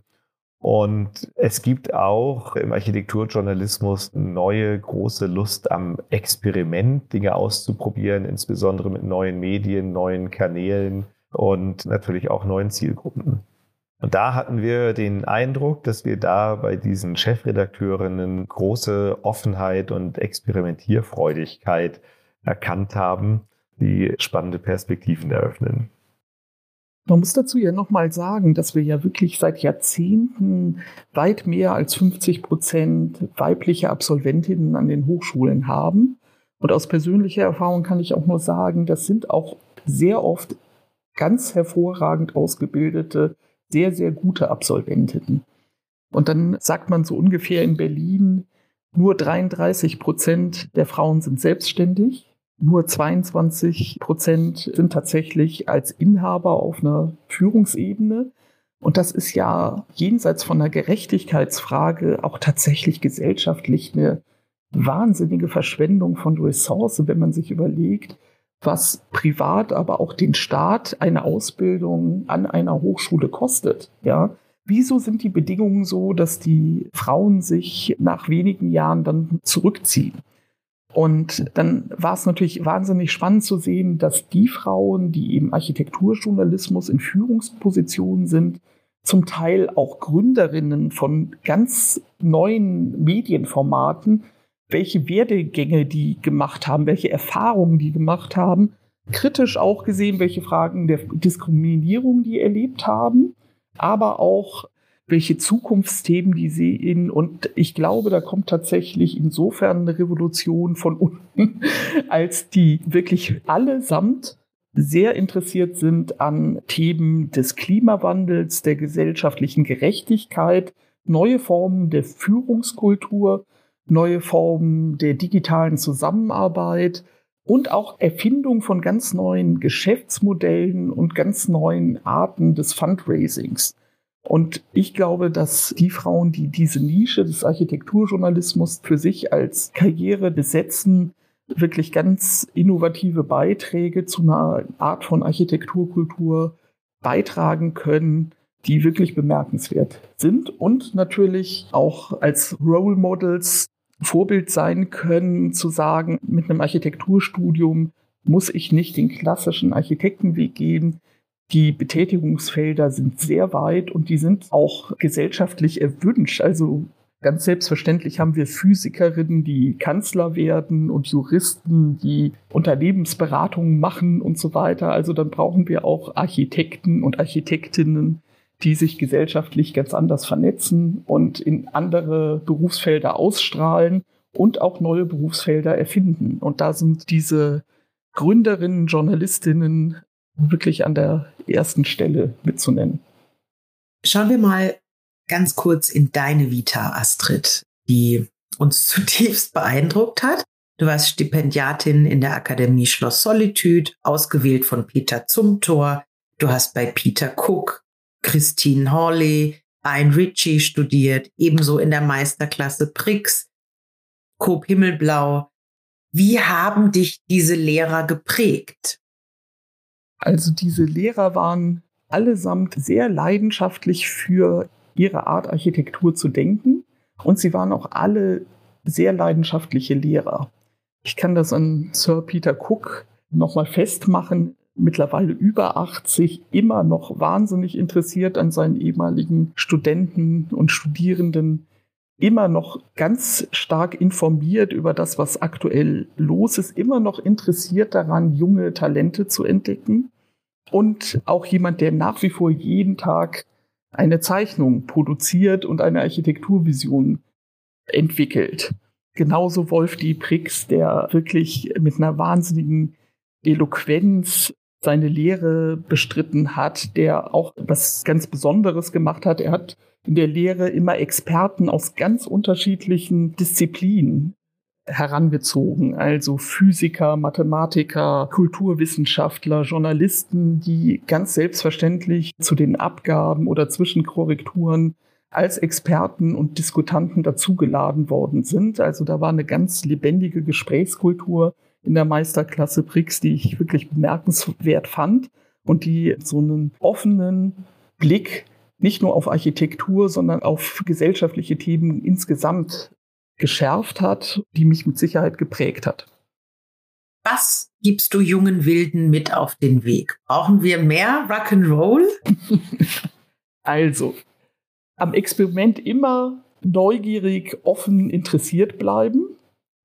[0.60, 9.04] Und es gibt auch im Architekturjournalismus neue große Lust am Experiment, Dinge auszuprobieren, insbesondere mit
[9.04, 13.40] neuen Medien, neuen Kanälen und natürlich auch neuen Zielgruppen.
[14.02, 20.18] Und da hatten wir den Eindruck, dass wir da bei diesen Chefredakteurinnen große Offenheit und
[20.18, 22.02] Experimentierfreudigkeit
[22.44, 23.42] erkannt haben,
[23.80, 25.90] die spannende Perspektiven eröffnen.
[27.10, 31.96] Man muss dazu ja nochmal sagen, dass wir ja wirklich seit Jahrzehnten weit mehr als
[31.96, 36.20] 50 Prozent weibliche Absolventinnen an den Hochschulen haben.
[36.60, 40.56] Und aus persönlicher Erfahrung kann ich auch nur sagen, das sind auch sehr oft
[41.16, 43.36] ganz hervorragend ausgebildete,
[43.70, 45.44] sehr, sehr gute Absolventinnen.
[46.12, 48.46] Und dann sagt man so ungefähr in Berlin,
[48.96, 52.29] nur 33 Prozent der Frauen sind selbstständig.
[52.62, 58.32] Nur 22 Prozent sind tatsächlich als Inhaber auf einer Führungsebene.
[58.82, 64.22] Und das ist ja jenseits von einer Gerechtigkeitsfrage auch tatsächlich gesellschaftlich eine
[64.72, 68.18] wahnsinnige Verschwendung von Ressourcen, wenn man sich überlegt,
[68.62, 73.90] was privat, aber auch den Staat eine Ausbildung an einer Hochschule kostet.
[74.02, 74.36] Ja,
[74.70, 80.14] Wieso sind die Bedingungen so, dass die Frauen sich nach wenigen Jahren dann zurückziehen?
[80.94, 86.90] Und dann war es natürlich wahnsinnig spannend zu sehen, dass die Frauen, die im Architekturjournalismus
[86.90, 88.60] in Führungspositionen sind,
[89.04, 94.24] zum Teil auch Gründerinnen von ganz neuen Medienformaten,
[94.68, 98.74] welche Werdegänge die gemacht haben, welche Erfahrungen die gemacht haben,
[99.12, 103.36] kritisch auch gesehen, welche Fragen der Diskriminierung die erlebt haben
[103.80, 104.66] aber auch
[105.10, 107.10] welche Zukunftsthemen die sehen.
[107.10, 111.62] Und ich glaube, da kommt tatsächlich insofern eine Revolution von unten,
[112.10, 114.38] als die wirklich allesamt
[114.74, 120.74] sehr interessiert sind an Themen des Klimawandels, der gesellschaftlichen Gerechtigkeit,
[121.06, 123.46] neue Formen der Führungskultur,
[123.88, 127.04] neue Formen der digitalen Zusammenarbeit
[127.44, 133.74] und auch Erfindung von ganz neuen Geschäftsmodellen und ganz neuen Arten des Fundraisings.
[134.24, 140.30] Und ich glaube, dass die Frauen, die diese Nische des Architekturjournalismus für sich als Karriere
[140.30, 141.14] besetzen,
[141.48, 146.58] wirklich ganz innovative Beiträge zu einer Art von Architekturkultur
[147.02, 148.32] beitragen können,
[148.66, 153.68] die wirklich bemerkenswert sind und natürlich auch als Role Models
[154.02, 157.92] Vorbild sein können, zu sagen, mit einem Architekturstudium
[158.24, 161.02] muss ich nicht den klassischen Architektenweg gehen.
[161.52, 166.42] Die Betätigungsfelder sind sehr weit und die sind auch gesellschaftlich erwünscht.
[166.42, 166.86] Also
[167.22, 174.54] ganz selbstverständlich haben wir Physikerinnen, die Kanzler werden und Juristen, die Unternehmensberatungen machen und so
[174.54, 174.92] weiter.
[174.92, 178.22] Also dann brauchen wir auch Architekten und Architektinnen,
[178.62, 185.76] die sich gesellschaftlich ganz anders vernetzen und in andere Berufsfelder ausstrahlen und auch neue Berufsfelder
[185.76, 186.38] erfinden.
[186.40, 187.64] Und da sind diese
[188.14, 189.98] Gründerinnen, Journalistinnen
[190.40, 193.00] wirklich an der ersten Stelle mitzunennen.
[194.06, 194.80] Schauen wir mal
[195.28, 200.44] ganz kurz in deine Vita, Astrid, die uns zutiefst beeindruckt hat.
[200.78, 206.06] Du warst Stipendiatin in der Akademie Schloss Solitude, ausgewählt von Peter Zumthor.
[206.38, 207.84] Du hast bei Peter Cook,
[208.22, 213.50] Christine Hawley, Ian Ritchie studiert, ebenso in der Meisterklasse Prix,
[214.38, 215.52] Coop Himmelblau.
[216.14, 218.99] Wie haben dich diese Lehrer geprägt?
[220.20, 226.84] Also diese Lehrer waren allesamt sehr leidenschaftlich für ihre Art Architektur zu denken.
[227.24, 228.46] Und sie waren auch alle
[228.84, 230.52] sehr leidenschaftliche Lehrer.
[231.04, 234.56] Ich kann das an Sir Peter Cook nochmal festmachen.
[234.76, 241.68] Mittlerweile über 80, immer noch wahnsinnig interessiert an seinen ehemaligen Studenten und Studierenden,
[242.20, 248.36] immer noch ganz stark informiert über das, was aktuell los ist, immer noch interessiert daran,
[248.36, 250.12] junge Talente zu entdecken
[250.72, 253.46] und auch jemand, der nach wie vor jeden Tag
[253.92, 257.20] eine Zeichnung produziert und eine Architekturvision
[257.88, 258.76] entwickelt.
[259.16, 260.14] Genauso Wolf D.
[260.14, 262.96] Prix, der wirklich mit einer wahnsinnigen
[263.44, 269.42] Eloquenz seine Lehre bestritten hat, der auch was ganz Besonderes gemacht hat.
[269.42, 269.78] Er hat
[270.10, 274.34] in der Lehre immer Experten aus ganz unterschiedlichen Disziplinen
[274.88, 284.96] herangezogen, also Physiker, Mathematiker, Kulturwissenschaftler, Journalisten, die ganz selbstverständlich zu den Abgaben oder Zwischenkorrekturen
[285.30, 288.80] als Experten und Diskutanten dazugeladen worden sind.
[288.80, 294.88] Also da war eine ganz lebendige Gesprächskultur in der Meisterklasse Brix, die ich wirklich bemerkenswert
[294.88, 295.30] fand
[295.68, 297.54] und die so einen offenen
[298.00, 298.46] Blick
[298.80, 302.92] nicht nur auf Architektur, sondern auf gesellschaftliche Themen insgesamt
[303.38, 306.06] geschärft hat, die mich mit Sicherheit geprägt hat.
[307.24, 310.20] Was gibst du jungen Wilden mit auf den Weg?
[310.26, 312.06] Brauchen wir mehr Rock'n'Roll?
[313.64, 314.16] also,
[314.96, 319.38] am Experiment immer neugierig, offen, interessiert bleiben.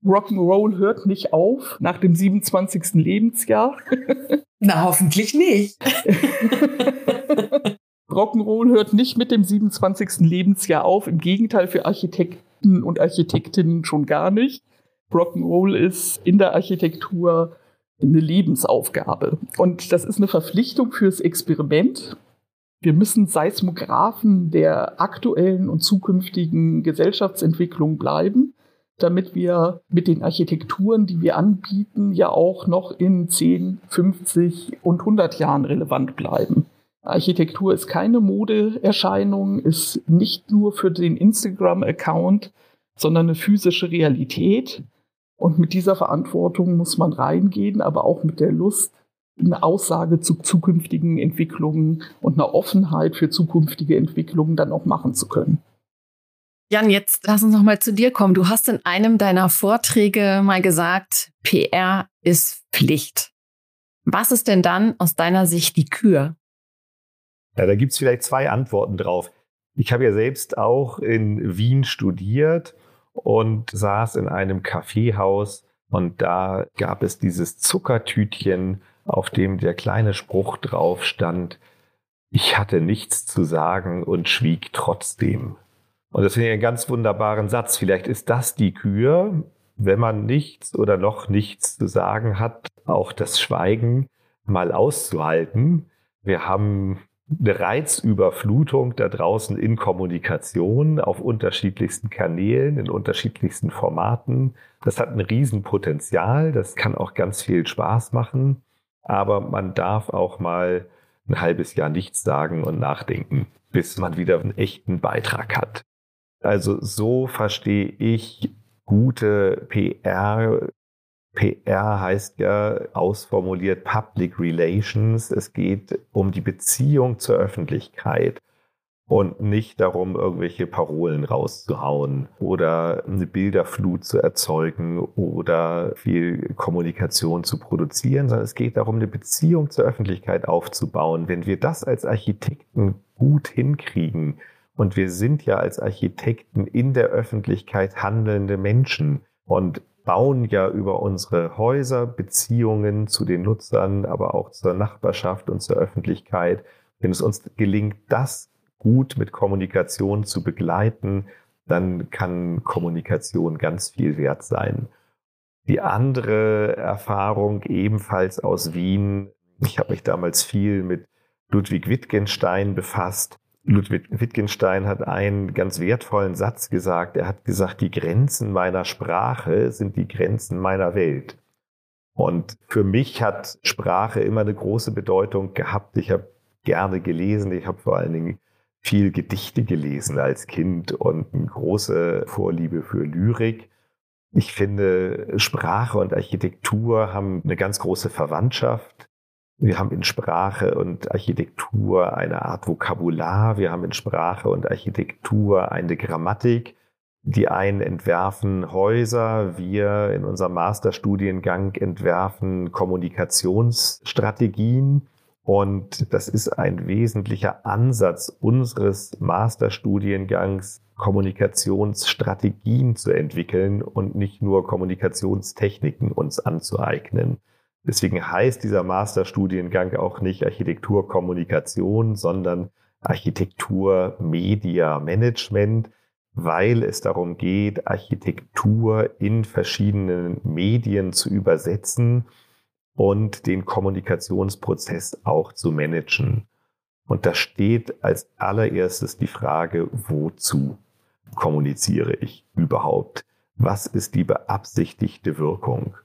[0.05, 2.93] Rock'n'Roll hört nicht auf nach dem 27.
[2.93, 3.77] Lebensjahr.
[4.59, 5.77] Na, hoffentlich nicht.
[8.15, 10.21] Rock'n'Roll hört nicht mit dem 27.
[10.21, 11.07] Lebensjahr auf.
[11.07, 14.63] Im Gegenteil, für Architekten und Architektinnen schon gar nicht.
[15.11, 17.57] Rock'n'Roll ist in der Architektur
[18.01, 19.37] eine Lebensaufgabe.
[19.57, 22.15] Und das ist eine Verpflichtung fürs Experiment.
[22.79, 28.53] Wir müssen Seismographen der aktuellen und zukünftigen Gesellschaftsentwicklung bleiben,
[28.97, 35.01] damit wir mit den Architekturen, die wir anbieten, ja auch noch in 10, 50 und
[35.01, 36.65] 100 Jahren relevant bleiben.
[37.07, 42.51] Architektur ist keine Modeerscheinung, ist nicht nur für den Instagram-Account,
[42.97, 44.83] sondern eine physische Realität.
[45.37, 48.93] Und mit dieser Verantwortung muss man reingehen, aber auch mit der Lust,
[49.37, 55.27] eine Aussage zu zukünftigen Entwicklungen und eine Offenheit für zukünftige Entwicklungen dann auch machen zu
[55.27, 55.61] können.
[56.71, 58.33] Jan, jetzt lass uns noch mal zu dir kommen.
[58.33, 63.33] Du hast in einem deiner Vorträge mal gesagt, PR ist Pflicht.
[64.03, 66.35] Was ist denn dann aus deiner Sicht die Kür?
[67.57, 69.31] Ja, da gibt es vielleicht zwei Antworten drauf.
[69.75, 72.75] Ich habe ja selbst auch in Wien studiert
[73.13, 80.13] und saß in einem Kaffeehaus und da gab es dieses Zuckertütchen, auf dem der kleine
[80.13, 81.59] Spruch drauf stand,
[82.31, 85.55] ich hatte nichts zu sagen und schwieg trotzdem.
[86.11, 87.77] Und das finde ich einen ganz wunderbaren Satz.
[87.77, 89.43] Vielleicht ist das die Kür,
[89.77, 94.07] wenn man nichts oder noch nichts zu sagen hat, auch das Schweigen
[94.45, 95.89] mal auszuhalten.
[96.23, 104.53] Wir haben eine Reizüberflutung da draußen in Kommunikation auf unterschiedlichsten Kanälen, in unterschiedlichsten Formaten.
[104.83, 108.61] Das hat ein Riesenpotenzial, das kann auch ganz viel Spaß machen,
[109.01, 110.85] aber man darf auch mal
[111.27, 115.81] ein halbes Jahr nichts sagen und nachdenken, bis man wieder einen echten Beitrag hat.
[116.41, 118.51] Also so verstehe ich
[118.85, 120.69] gute PR
[121.35, 125.31] PR heißt ja ausformuliert Public Relations.
[125.31, 128.39] Es geht um die Beziehung zur Öffentlichkeit
[129.07, 137.59] und nicht darum, irgendwelche Parolen rauszuhauen oder eine Bilderflut zu erzeugen oder viel Kommunikation zu
[137.59, 141.27] produzieren, sondern es geht darum, eine Beziehung zur Öffentlichkeit aufzubauen.
[141.27, 144.39] Wenn wir das als Architekten gut hinkriegen,
[144.75, 151.01] und wir sind ja als Architekten in der Öffentlichkeit handelnde Menschen und bauen ja über
[151.01, 156.63] unsere Häuser Beziehungen zu den Nutzern, aber auch zur Nachbarschaft und zur Öffentlichkeit.
[156.99, 161.25] Wenn es uns gelingt, das gut mit Kommunikation zu begleiten,
[161.65, 164.87] dann kann Kommunikation ganz viel wert sein.
[165.67, 171.07] Die andere Erfahrung ebenfalls aus Wien, ich habe mich damals viel mit
[171.49, 177.17] Ludwig Wittgenstein befasst, Ludwig Wittgenstein hat einen ganz wertvollen Satz gesagt.
[177.17, 181.37] Er hat gesagt, die Grenzen meiner Sprache sind die Grenzen meiner Welt.
[182.13, 185.97] Und für mich hat Sprache immer eine große Bedeutung gehabt.
[185.97, 186.31] Ich habe
[186.63, 187.51] gerne gelesen.
[187.51, 188.39] Ich habe vor allen Dingen
[188.79, 193.69] viel Gedichte gelesen als Kind und eine große Vorliebe für Lyrik.
[194.31, 199.09] Ich finde, Sprache und Architektur haben eine ganz große Verwandtschaft.
[199.57, 203.57] Wir haben in Sprache und Architektur eine Art Vokabular.
[203.57, 206.75] Wir haben in Sprache und Architektur eine Grammatik.
[207.27, 215.07] Die einen entwerfen Häuser, wir in unserem Masterstudiengang entwerfen Kommunikationsstrategien.
[215.41, 226.11] Und das ist ein wesentlicher Ansatz unseres Masterstudiengangs, Kommunikationsstrategien zu entwickeln und nicht nur Kommunikationstechniken
[226.11, 227.39] uns anzueignen.
[227.87, 232.71] Deswegen heißt dieser Masterstudiengang auch nicht Architektur Kommunikation, sondern
[233.01, 235.91] Architektur Media Management,
[236.33, 242.25] weil es darum geht, Architektur in verschiedenen Medien zu übersetzen
[242.95, 246.47] und den Kommunikationsprozess auch zu managen.
[247.07, 250.77] Und da steht als allererstes die Frage, wozu
[251.35, 253.25] kommuniziere ich überhaupt?
[253.57, 255.95] Was ist die beabsichtigte Wirkung?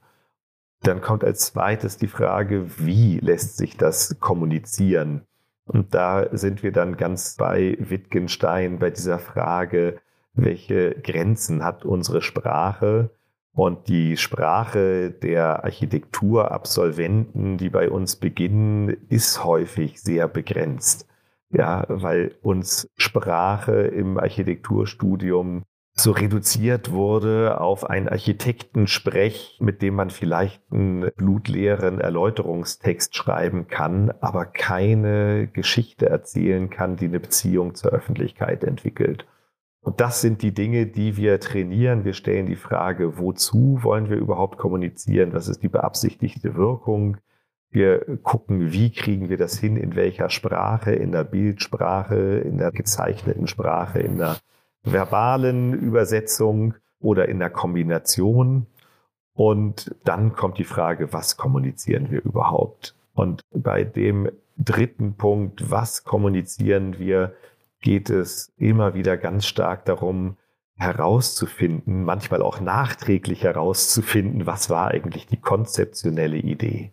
[0.83, 5.27] Dann kommt als zweites die Frage, wie lässt sich das kommunizieren?
[5.65, 9.99] Und da sind wir dann ganz bei Wittgenstein, bei dieser Frage,
[10.33, 13.11] welche Grenzen hat unsere Sprache?
[13.53, 21.07] Und die Sprache der Architekturabsolventen, die bei uns beginnen, ist häufig sehr begrenzt.
[21.49, 25.63] Ja, weil uns Sprache im Architekturstudium
[26.01, 34.11] so reduziert wurde auf einen Architektensprech, mit dem man vielleicht einen blutleeren Erläuterungstext schreiben kann,
[34.21, 39.25] aber keine Geschichte erzählen kann, die eine Beziehung zur Öffentlichkeit entwickelt.
[39.81, 42.05] Und das sind die Dinge, die wir trainieren.
[42.05, 45.33] Wir stellen die Frage, wozu wollen wir überhaupt kommunizieren?
[45.33, 47.17] Was ist die beabsichtigte Wirkung?
[47.71, 52.71] Wir gucken, wie kriegen wir das hin, in welcher Sprache, in der Bildsprache, in der
[52.71, 54.37] gezeichneten Sprache, in der
[54.83, 58.67] verbalen Übersetzung oder in der Kombination.
[59.33, 62.95] Und dann kommt die Frage, was kommunizieren wir überhaupt?
[63.13, 67.33] Und bei dem dritten Punkt, was kommunizieren wir,
[67.81, 70.37] geht es immer wieder ganz stark darum,
[70.75, 76.91] herauszufinden, manchmal auch nachträglich herauszufinden, was war eigentlich die konzeptionelle Idee.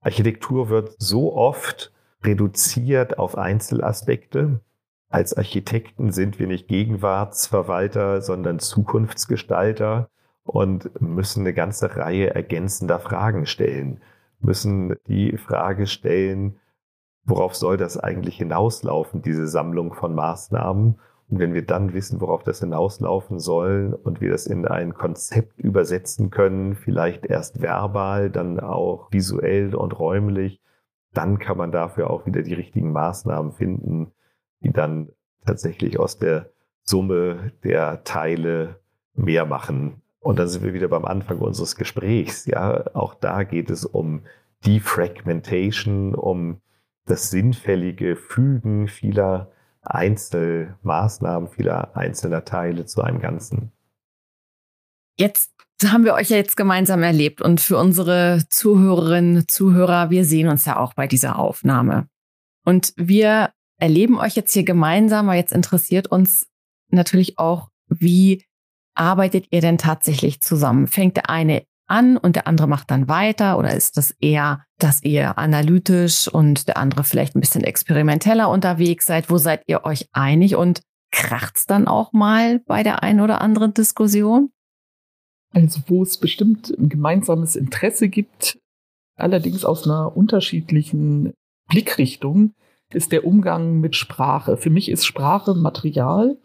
[0.00, 4.60] Architektur wird so oft reduziert auf Einzelaspekte.
[5.14, 10.08] Als Architekten sind wir nicht Gegenwartsverwalter, sondern Zukunftsgestalter
[10.42, 14.00] und müssen eine ganze Reihe ergänzender Fragen stellen.
[14.40, 16.56] Müssen die Frage stellen,
[17.24, 20.98] worauf soll das eigentlich hinauslaufen, diese Sammlung von Maßnahmen?
[21.28, 25.60] Und wenn wir dann wissen, worauf das hinauslaufen soll und wir das in ein Konzept
[25.60, 30.60] übersetzen können, vielleicht erst verbal, dann auch visuell und räumlich,
[31.12, 34.10] dann kann man dafür auch wieder die richtigen Maßnahmen finden,
[34.64, 35.10] die dann
[35.46, 36.50] tatsächlich aus der
[36.82, 38.80] Summe der Teile
[39.14, 40.02] mehr machen.
[40.20, 42.46] Und dann sind wir wieder beim Anfang unseres Gesprächs.
[42.46, 44.22] Ja, auch da geht es um
[44.66, 46.60] Defragmentation, um
[47.06, 49.50] das sinnfällige Fügen vieler
[49.82, 53.72] Einzelmaßnahmen, vieler einzelner Teile zu einem Ganzen.
[55.18, 55.52] Jetzt
[55.84, 60.64] haben wir euch ja jetzt gemeinsam erlebt und für unsere Zuhörerinnen, Zuhörer, wir sehen uns
[60.64, 62.08] ja auch bei dieser Aufnahme.
[62.64, 66.46] Und wir erleben euch jetzt hier gemeinsam, aber jetzt interessiert uns
[66.90, 68.44] natürlich auch, wie
[68.94, 70.86] arbeitet ihr denn tatsächlich zusammen?
[70.86, 73.58] Fängt der eine an und der andere macht dann weiter?
[73.58, 79.06] Oder ist das eher, dass ihr analytisch und der andere vielleicht ein bisschen experimenteller unterwegs
[79.06, 79.30] seid?
[79.30, 83.74] Wo seid ihr euch einig und kracht's dann auch mal bei der einen oder anderen
[83.74, 84.50] Diskussion?
[85.52, 88.58] Also wo es bestimmt ein gemeinsames Interesse gibt,
[89.16, 91.32] allerdings aus einer unterschiedlichen
[91.68, 92.54] Blickrichtung,
[92.94, 94.56] ist der Umgang mit Sprache.
[94.56, 96.36] Für mich ist Sprache Material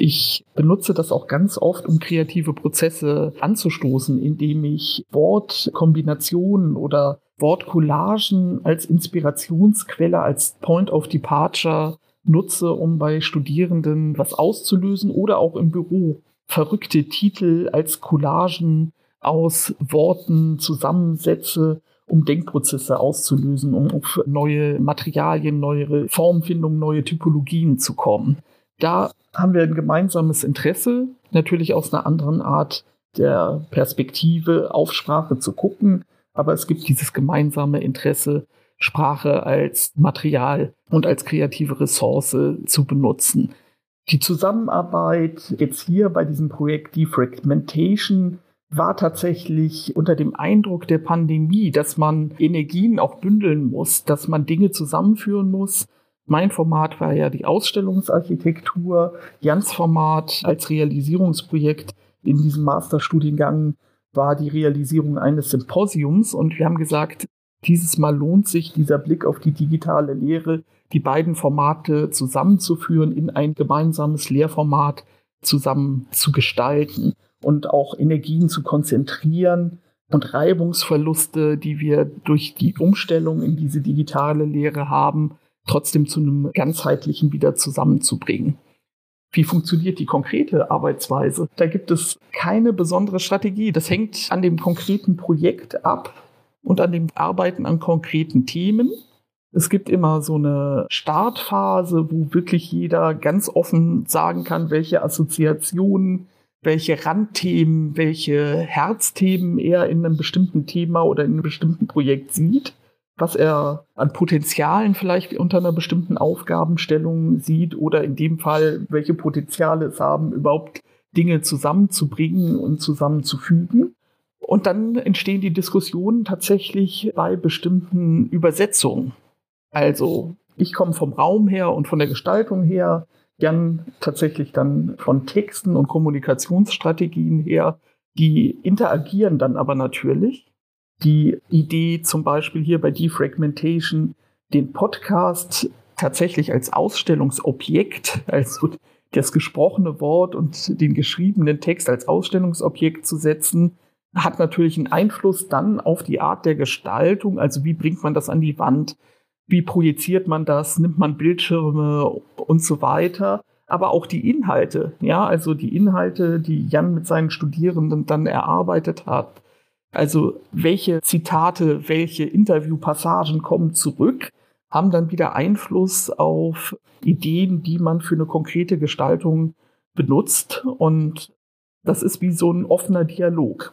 [0.00, 8.64] ich benutze das auch ganz oft, um kreative Prozesse anzustoßen, indem ich Wortkombinationen oder Wortcollagen
[8.64, 15.70] als Inspirationsquelle, als Point of Departure nutze, um bei Studierenden was auszulösen oder auch im
[15.70, 25.60] Büro verrückte Titel als Collagen aus Worten zusammensetze, um Denkprozesse auszulösen, um auf neue Materialien,
[25.60, 28.38] neue Formfindungen, neue Typologien zu kommen.
[28.78, 32.84] Da haben wir ein gemeinsames Interesse, natürlich aus einer anderen Art
[33.16, 38.46] der Perspektive auf Sprache zu gucken, aber es gibt dieses gemeinsame Interesse,
[38.78, 43.50] Sprache als Material und als kreative Ressource zu benutzen.
[44.08, 48.38] Die Zusammenarbeit jetzt hier bei diesem Projekt Defragmentation
[48.70, 54.46] war tatsächlich unter dem Eindruck der Pandemie, dass man Energien auch bündeln muss, dass man
[54.46, 55.86] Dinge zusammenführen muss,
[56.30, 59.14] mein Format war ja die Ausstellungsarchitektur.
[59.40, 63.74] Jans Format als Realisierungsprojekt in diesem Masterstudiengang
[64.12, 66.32] war die Realisierung eines Symposiums.
[66.32, 67.26] Und wir haben gesagt,
[67.64, 73.30] dieses Mal lohnt sich dieser Blick auf die digitale Lehre, die beiden Formate zusammenzuführen, in
[73.30, 75.04] ein gemeinsames Lehrformat
[75.42, 79.78] zusammen zu gestalten und auch Energien zu konzentrieren
[80.10, 86.50] und Reibungsverluste, die wir durch die Umstellung in diese digitale Lehre haben, trotzdem zu einem
[86.52, 88.58] ganzheitlichen wieder zusammenzubringen.
[89.32, 91.48] Wie funktioniert die konkrete Arbeitsweise?
[91.54, 93.70] Da gibt es keine besondere Strategie.
[93.70, 96.12] Das hängt an dem konkreten Projekt ab
[96.62, 98.90] und an dem Arbeiten an konkreten Themen.
[99.52, 106.28] Es gibt immer so eine Startphase, wo wirklich jeder ganz offen sagen kann, welche Assoziationen,
[106.62, 112.74] welche Randthemen, welche Herzthemen er in einem bestimmten Thema oder in einem bestimmten Projekt sieht
[113.20, 119.14] was er an Potenzialen vielleicht unter einer bestimmten Aufgabenstellung sieht oder in dem Fall, welche
[119.14, 120.80] Potenziale es haben, überhaupt
[121.16, 123.94] Dinge zusammenzubringen und zusammenzufügen.
[124.38, 129.12] Und dann entstehen die Diskussionen tatsächlich bei bestimmten Übersetzungen.
[129.70, 133.06] Also ich komme vom Raum her und von der Gestaltung her,
[133.40, 137.78] Jan tatsächlich dann von Texten und Kommunikationsstrategien her.
[138.18, 140.46] Die interagieren dann aber natürlich
[141.02, 144.14] die Idee zum Beispiel hier bei Defragmentation,
[144.52, 148.70] den Podcast tatsächlich als Ausstellungsobjekt, also
[149.12, 153.76] das gesprochene Wort und den geschriebenen Text als Ausstellungsobjekt zu setzen,
[154.14, 157.38] hat natürlich einen Einfluss dann auf die Art der Gestaltung.
[157.38, 158.96] Also wie bringt man das an die Wand?
[159.50, 160.78] Wie projiziert man das?
[160.78, 163.42] Nimmt man Bildschirme und so weiter?
[163.66, 169.06] Aber auch die Inhalte, ja, also die Inhalte, die Jan mit seinen Studierenden dann erarbeitet
[169.06, 169.42] hat,
[169.92, 174.30] Also welche Zitate, welche Interviewpassagen kommen zurück,
[174.70, 179.54] haben dann wieder Einfluss auf Ideen, die man für eine konkrete Gestaltung
[179.94, 180.64] benutzt.
[180.78, 181.32] Und
[181.82, 183.72] das ist wie so ein offener Dialog.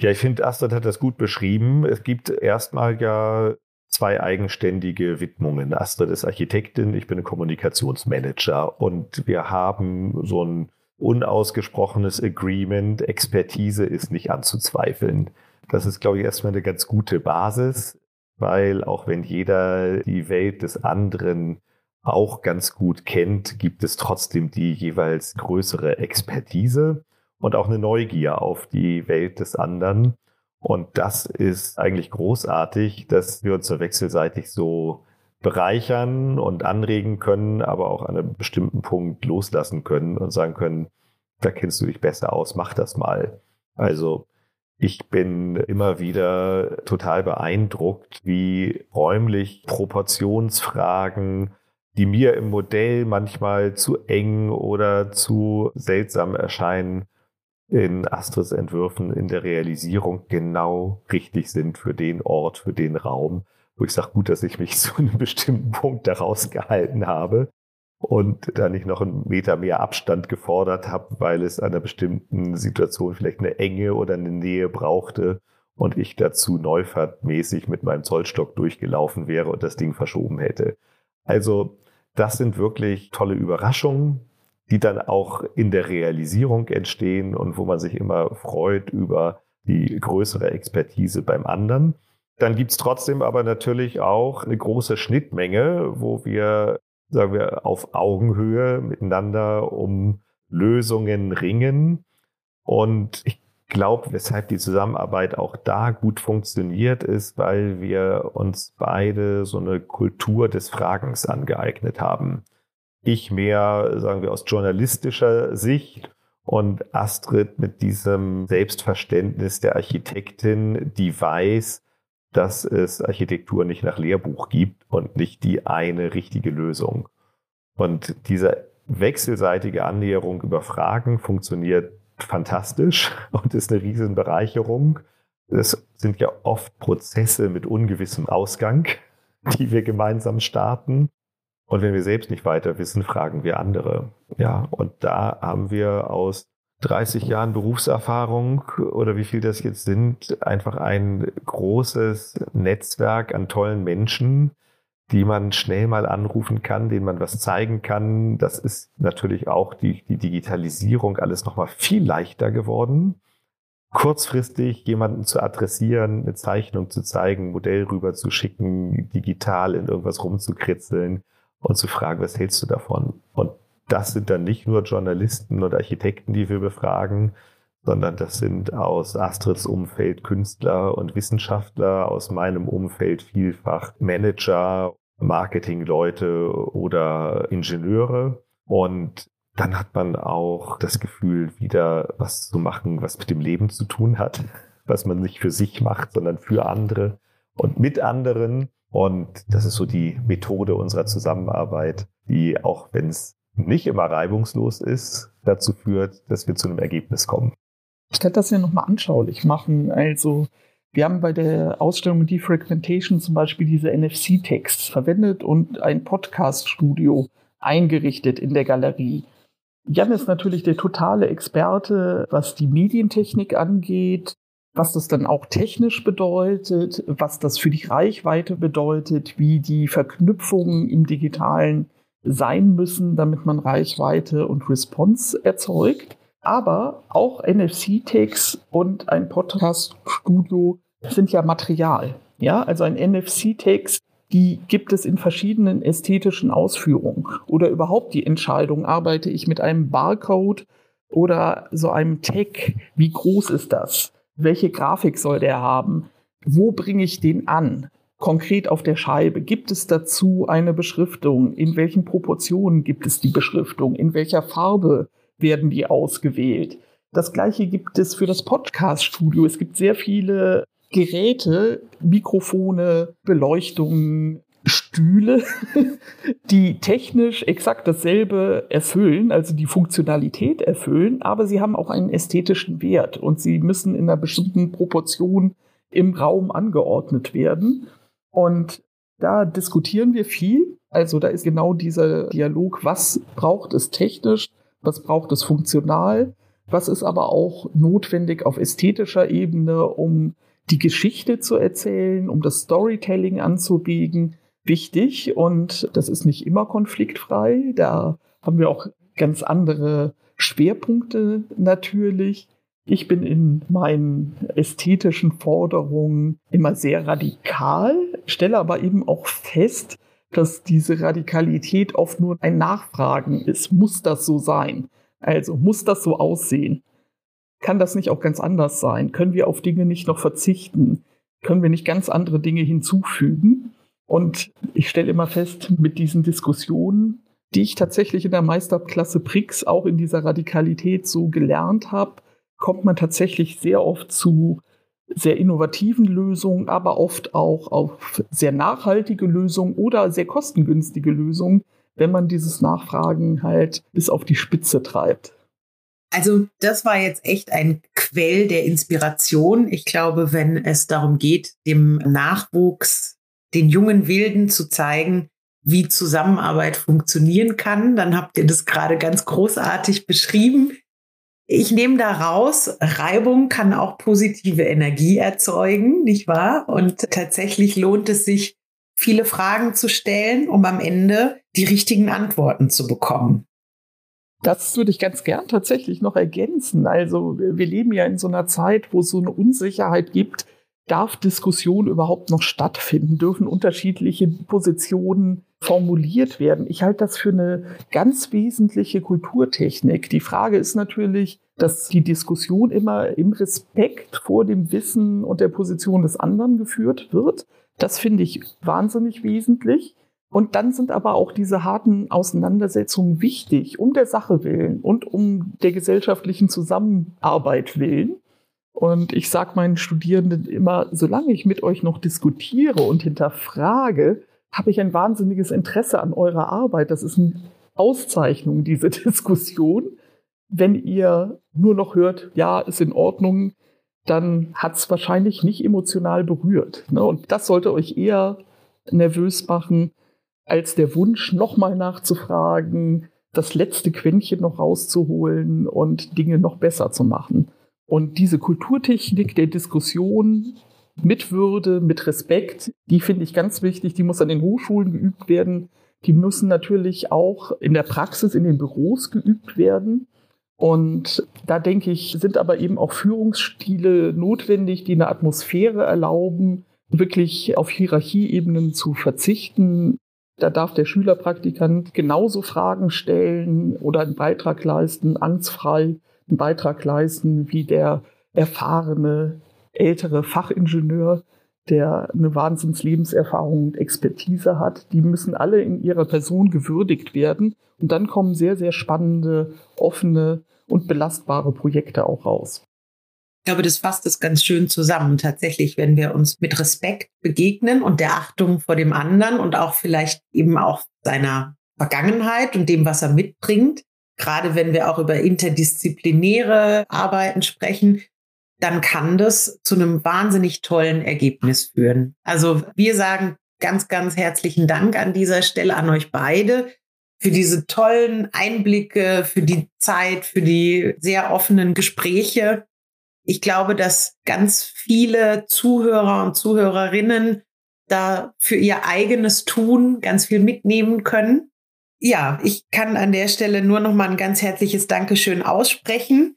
[0.00, 1.84] Ja, ich finde, Astrid hat das gut beschrieben.
[1.84, 3.54] Es gibt erstmal ja
[3.94, 5.72] zwei eigenständige Widmungen.
[5.72, 10.68] Astrid ist Architektin, ich bin Kommunikationsmanager und wir haben so ein
[10.98, 15.30] unausgesprochenes Agreement, Expertise ist nicht anzuzweifeln.
[15.68, 17.98] Das ist, glaube ich, erstmal eine ganz gute Basis,
[18.36, 21.60] weil auch wenn jeder die Welt des anderen
[22.02, 27.04] auch ganz gut kennt, gibt es trotzdem die jeweils größere Expertise
[27.38, 30.14] und auch eine Neugier auf die Welt des anderen.
[30.64, 35.04] Und das ist eigentlich großartig, dass wir uns so wechselseitig so
[35.42, 40.86] bereichern und anregen können, aber auch an einem bestimmten Punkt loslassen können und sagen können,
[41.42, 43.42] da kennst du dich besser aus, mach das mal.
[43.74, 44.26] Also
[44.78, 51.50] ich bin immer wieder total beeindruckt, wie räumlich Proportionsfragen,
[51.98, 57.04] die mir im Modell manchmal zu eng oder zu seltsam erscheinen,
[57.74, 63.42] in Astris Entwürfen in der Realisierung genau richtig sind für den Ort, für den Raum,
[63.76, 67.48] wo ich sage, gut, dass ich mich zu einem bestimmten Punkt daraus gehalten habe
[67.98, 73.16] und da nicht noch einen Meter mehr Abstand gefordert habe, weil es einer bestimmten Situation
[73.16, 75.40] vielleicht eine Enge oder eine Nähe brauchte
[75.74, 80.76] und ich dazu neufahrtmäßig mit meinem Zollstock durchgelaufen wäre und das Ding verschoben hätte.
[81.24, 81.76] Also
[82.14, 84.20] das sind wirklich tolle Überraschungen,
[84.70, 89.98] die dann auch in der Realisierung entstehen und wo man sich immer freut über die
[89.98, 91.94] größere Expertise beim anderen.
[92.38, 98.80] Dann gibt's trotzdem aber natürlich auch eine große Schnittmenge, wo wir, sagen wir, auf Augenhöhe
[98.80, 102.04] miteinander um Lösungen ringen.
[102.64, 109.44] Und ich glaube, weshalb die Zusammenarbeit auch da gut funktioniert, ist, weil wir uns beide
[109.44, 112.44] so eine Kultur des Fragens angeeignet haben
[113.04, 116.10] ich mehr, sagen wir, aus journalistischer Sicht
[116.44, 121.82] und Astrid mit diesem Selbstverständnis der Architektin, die weiß,
[122.32, 127.08] dass es Architektur nicht nach Lehrbuch gibt und nicht die eine richtige Lösung.
[127.76, 135.00] Und diese wechselseitige Annäherung über Fragen funktioniert fantastisch und ist eine riesen Bereicherung.
[135.48, 138.86] Es sind ja oft Prozesse mit ungewissem Ausgang,
[139.58, 141.08] die wir gemeinsam starten.
[141.74, 144.12] Und wenn wir selbst nicht weiter wissen, fragen wir andere.
[144.38, 146.46] Ja, und da haben wir aus
[146.82, 148.62] 30 Jahren Berufserfahrung
[148.92, 154.52] oder wie viel das jetzt sind, einfach ein großes Netzwerk an tollen Menschen,
[155.10, 158.38] die man schnell mal anrufen kann, denen man was zeigen kann.
[158.38, 163.20] Das ist natürlich auch die, die Digitalisierung alles nochmal viel leichter geworden.
[163.90, 169.88] Kurzfristig jemanden zu adressieren, eine Zeichnung zu zeigen, ein Modell rüber zu schicken, digital in
[169.88, 171.24] irgendwas rumzukritzeln
[171.64, 173.22] und zu fragen, was hältst du davon?
[173.32, 173.50] Und
[173.88, 177.32] das sind dann nicht nur Journalisten und Architekten, die wir befragen,
[177.82, 186.50] sondern das sind aus Astrids Umfeld Künstler und Wissenschaftler, aus meinem Umfeld vielfach Manager, Marketingleute
[186.52, 188.42] oder Ingenieure.
[188.66, 193.70] Und dann hat man auch das Gefühl, wieder was zu machen, was mit dem Leben
[193.70, 194.44] zu tun hat,
[194.84, 197.18] was man nicht für sich macht, sondern für andere
[197.56, 198.68] und mit anderen.
[198.94, 204.80] Und das ist so die Methode unserer Zusammenarbeit, die, auch wenn es nicht immer reibungslos
[204.80, 207.54] ist, dazu führt, dass wir zu einem Ergebnis kommen.
[208.12, 209.90] Ich kann das ja nochmal anschaulich machen.
[209.90, 210.46] Also,
[210.92, 217.26] wir haben bei der Ausstellung Defragmentation zum Beispiel diese NFC-Texts verwendet und ein Podcast-Studio
[217.58, 219.24] eingerichtet in der Galerie.
[219.88, 224.36] Jan ist natürlich der totale Experte, was die Medientechnik angeht,
[224.74, 230.88] was das dann auch technisch bedeutet, was das für die Reichweite bedeutet, wie die Verknüpfungen
[230.88, 231.88] im digitalen
[232.24, 236.16] sein müssen, damit man Reichweite und Response erzeugt.
[236.40, 242.16] Aber auch NFC-Tags und ein Podcast-Studio sind ja Material.
[242.38, 243.98] Ja, also ein NFC-Tags,
[244.32, 247.26] die gibt es in verschiedenen ästhetischen Ausführungen.
[247.46, 250.66] Oder überhaupt die Entscheidung, arbeite ich mit einem Barcode
[251.10, 252.74] oder so einem Tag?
[252.96, 254.13] Wie groß ist das?
[254.36, 256.10] Welche Grafik soll der haben,
[256.44, 259.40] wo bringe ich den an, konkret auf der Scheibe.
[259.40, 261.54] Gibt es dazu eine Beschriftung?
[261.54, 263.94] In welchen Proportionen gibt es die Beschriftung?
[263.94, 265.08] In welcher Farbe
[265.38, 266.78] werden die ausgewählt?
[267.12, 269.46] Das gleiche gibt es für das Podcast-Studio.
[269.46, 275.42] Es gibt sehr viele Geräte, Mikrofone, Beleuchtungen, Stühle,
[276.50, 282.82] die technisch exakt dasselbe erfüllen, also die Funktionalität erfüllen, aber sie haben auch einen ästhetischen
[282.82, 285.54] Wert und sie müssen in einer bestimmten Proportion
[285.90, 287.88] im Raum angeordnet werden.
[288.30, 288.82] Und
[289.18, 290.78] da diskutieren wir viel.
[290.90, 294.50] Also da ist genau dieser Dialog, was braucht es technisch,
[294.80, 296.34] was braucht es funktional,
[296.66, 300.34] was ist aber auch notwendig auf ästhetischer Ebene, um
[300.70, 307.72] die Geschichte zu erzählen, um das Storytelling anzubiegen, wichtig und das ist nicht immer konfliktfrei.
[307.74, 308.86] Da haben wir auch
[309.16, 312.48] ganz andere Schwerpunkte natürlich.
[312.86, 317.96] Ich bin in meinen ästhetischen Forderungen immer sehr radikal,
[318.26, 319.98] stelle aber eben auch fest,
[320.32, 323.72] dass diese Radikalität oft nur ein Nachfragen ist.
[323.72, 324.88] Muss das so sein?
[325.20, 326.82] Also muss das so aussehen?
[327.60, 329.12] Kann das nicht auch ganz anders sein?
[329.12, 331.04] Können wir auf Dinge nicht noch verzichten?
[331.42, 333.73] Können wir nicht ganz andere Dinge hinzufügen?
[334.06, 337.24] Und ich stelle immer fest, mit diesen Diskussionen,
[337.54, 342.22] die ich tatsächlich in der Meisterklasse Prix auch in dieser Radikalität so gelernt habe,
[342.56, 344.60] kommt man tatsächlich sehr oft zu
[345.14, 351.62] sehr innovativen Lösungen, aber oft auch auf sehr nachhaltige Lösungen oder sehr kostengünstige Lösungen,
[351.94, 355.32] wenn man dieses Nachfragen halt bis auf die Spitze treibt.
[356.10, 359.68] Also das war jetzt echt ein Quell der Inspiration.
[359.68, 363.18] Ich glaube, wenn es darum geht, dem Nachwuchs,
[363.54, 365.28] den jungen Wilden zu zeigen,
[365.62, 370.72] wie Zusammenarbeit funktionieren kann, dann habt ihr das gerade ganz großartig beschrieben.
[371.46, 376.68] Ich nehme da raus, Reibung kann auch positive Energie erzeugen, nicht wahr?
[376.68, 378.56] Und tatsächlich lohnt es sich,
[378.96, 383.46] viele Fragen zu stellen, um am Ende die richtigen Antworten zu bekommen.
[384.42, 386.86] Das würde ich ganz gern tatsächlich noch ergänzen.
[386.86, 390.46] Also wir leben ja in so einer Zeit, wo es so eine Unsicherheit gibt.
[390.86, 393.16] Darf Diskussion überhaupt noch stattfinden?
[393.16, 396.66] Dürfen unterschiedliche Positionen formuliert werden?
[396.68, 400.10] Ich halte das für eine ganz wesentliche Kulturtechnik.
[400.10, 405.48] Die Frage ist natürlich, dass die Diskussion immer im Respekt vor dem Wissen und der
[405.48, 407.46] Position des anderen geführt wird.
[407.78, 409.94] Das finde ich wahnsinnig wesentlich.
[410.30, 415.52] Und dann sind aber auch diese harten Auseinandersetzungen wichtig, um der Sache willen und um
[415.62, 418.16] der gesellschaftlichen Zusammenarbeit willen.
[418.74, 424.70] Und ich sage meinen Studierenden immer, solange ich mit euch noch diskutiere und hinterfrage, habe
[424.70, 426.90] ich ein wahnsinniges Interesse an eurer Arbeit.
[426.90, 427.34] Das ist eine
[427.74, 429.96] Auszeichnung, diese Diskussion.
[430.48, 433.52] Wenn ihr nur noch hört, ja, ist in Ordnung,
[434.06, 436.84] dann hat es wahrscheinlich nicht emotional berührt.
[436.90, 437.02] Ne?
[437.02, 438.38] Und das sollte euch eher
[438.90, 439.92] nervös machen,
[440.46, 447.04] als der Wunsch, nochmal nachzufragen, das letzte Quäntchen noch rauszuholen und Dinge noch besser zu
[447.04, 447.48] machen.
[447.86, 450.54] Und diese Kulturtechnik der Diskussion
[451.02, 453.94] mit Würde, mit Respekt, die finde ich ganz wichtig.
[453.94, 455.68] Die muss an den Hochschulen geübt werden.
[456.04, 460.06] Die müssen natürlich auch in der Praxis, in den Büros geübt werden.
[460.56, 467.58] Und da denke ich, sind aber eben auch Führungsstile notwendig, die eine Atmosphäre erlauben, wirklich
[467.58, 469.98] auf Hierarchieebenen zu verzichten,
[470.36, 475.96] da darf der Schülerpraktikant genauso Fragen stellen oder einen Beitrag leisten, angstfrei
[476.28, 478.02] einen Beitrag leisten, wie der
[478.32, 479.40] erfahrene
[479.72, 481.22] ältere Fachingenieur,
[481.68, 484.92] der eine Wahnsinns-Lebenserfahrung und Expertise hat.
[484.92, 487.54] Die müssen alle in ihrer Person gewürdigt werden.
[487.78, 492.62] Und dann kommen sehr, sehr spannende, offene und belastbare Projekte auch raus.
[493.40, 495.18] Ich glaube, das fasst es ganz schön zusammen.
[495.18, 499.74] Tatsächlich, wenn wir uns mit Respekt begegnen und der Achtung vor dem anderen und auch
[499.74, 503.82] vielleicht eben auch seiner Vergangenheit und dem, was er mitbringt,
[504.16, 508.02] gerade wenn wir auch über interdisziplinäre Arbeiten sprechen,
[508.60, 512.14] dann kann das zu einem wahnsinnig tollen Ergebnis führen.
[512.22, 516.72] Also wir sagen ganz, ganz herzlichen Dank an dieser Stelle an euch beide
[517.20, 522.66] für diese tollen Einblicke, für die Zeit, für die sehr offenen Gespräche.
[523.24, 527.42] Ich glaube, dass ganz viele Zuhörer und Zuhörerinnen
[527.88, 531.50] da für ihr eigenes Tun ganz viel mitnehmen können.
[532.04, 536.36] Ja, ich kann an der Stelle nur noch mal ein ganz herzliches Dankeschön aussprechen.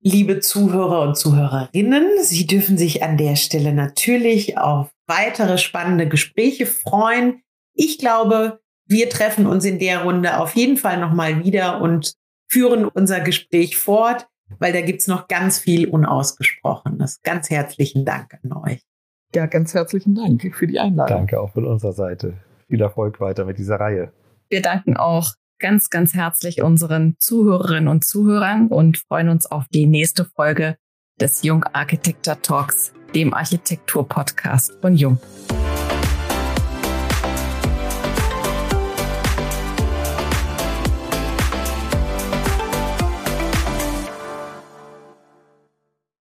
[0.00, 6.66] Liebe Zuhörer und Zuhörerinnen, Sie dürfen sich an der Stelle natürlich auf weitere spannende Gespräche
[6.66, 7.42] freuen.
[7.74, 12.14] Ich glaube, wir treffen uns in der Runde auf jeden Fall noch mal wieder und
[12.50, 14.26] führen unser Gespräch fort
[14.58, 17.20] weil da gibt's noch ganz viel Unausgesprochenes.
[17.22, 18.82] Ganz herzlichen Dank an euch.
[19.34, 21.18] Ja, ganz herzlichen Dank für die Einladung.
[21.18, 22.34] Danke auch von unserer Seite.
[22.68, 24.12] Viel Erfolg weiter mit dieser Reihe.
[24.50, 29.86] Wir danken auch ganz, ganz herzlich unseren Zuhörerinnen und Zuhörern und freuen uns auf die
[29.86, 30.78] nächste Folge
[31.20, 35.18] des Jung Architecture Talks, dem Architektur-Podcast von Jung.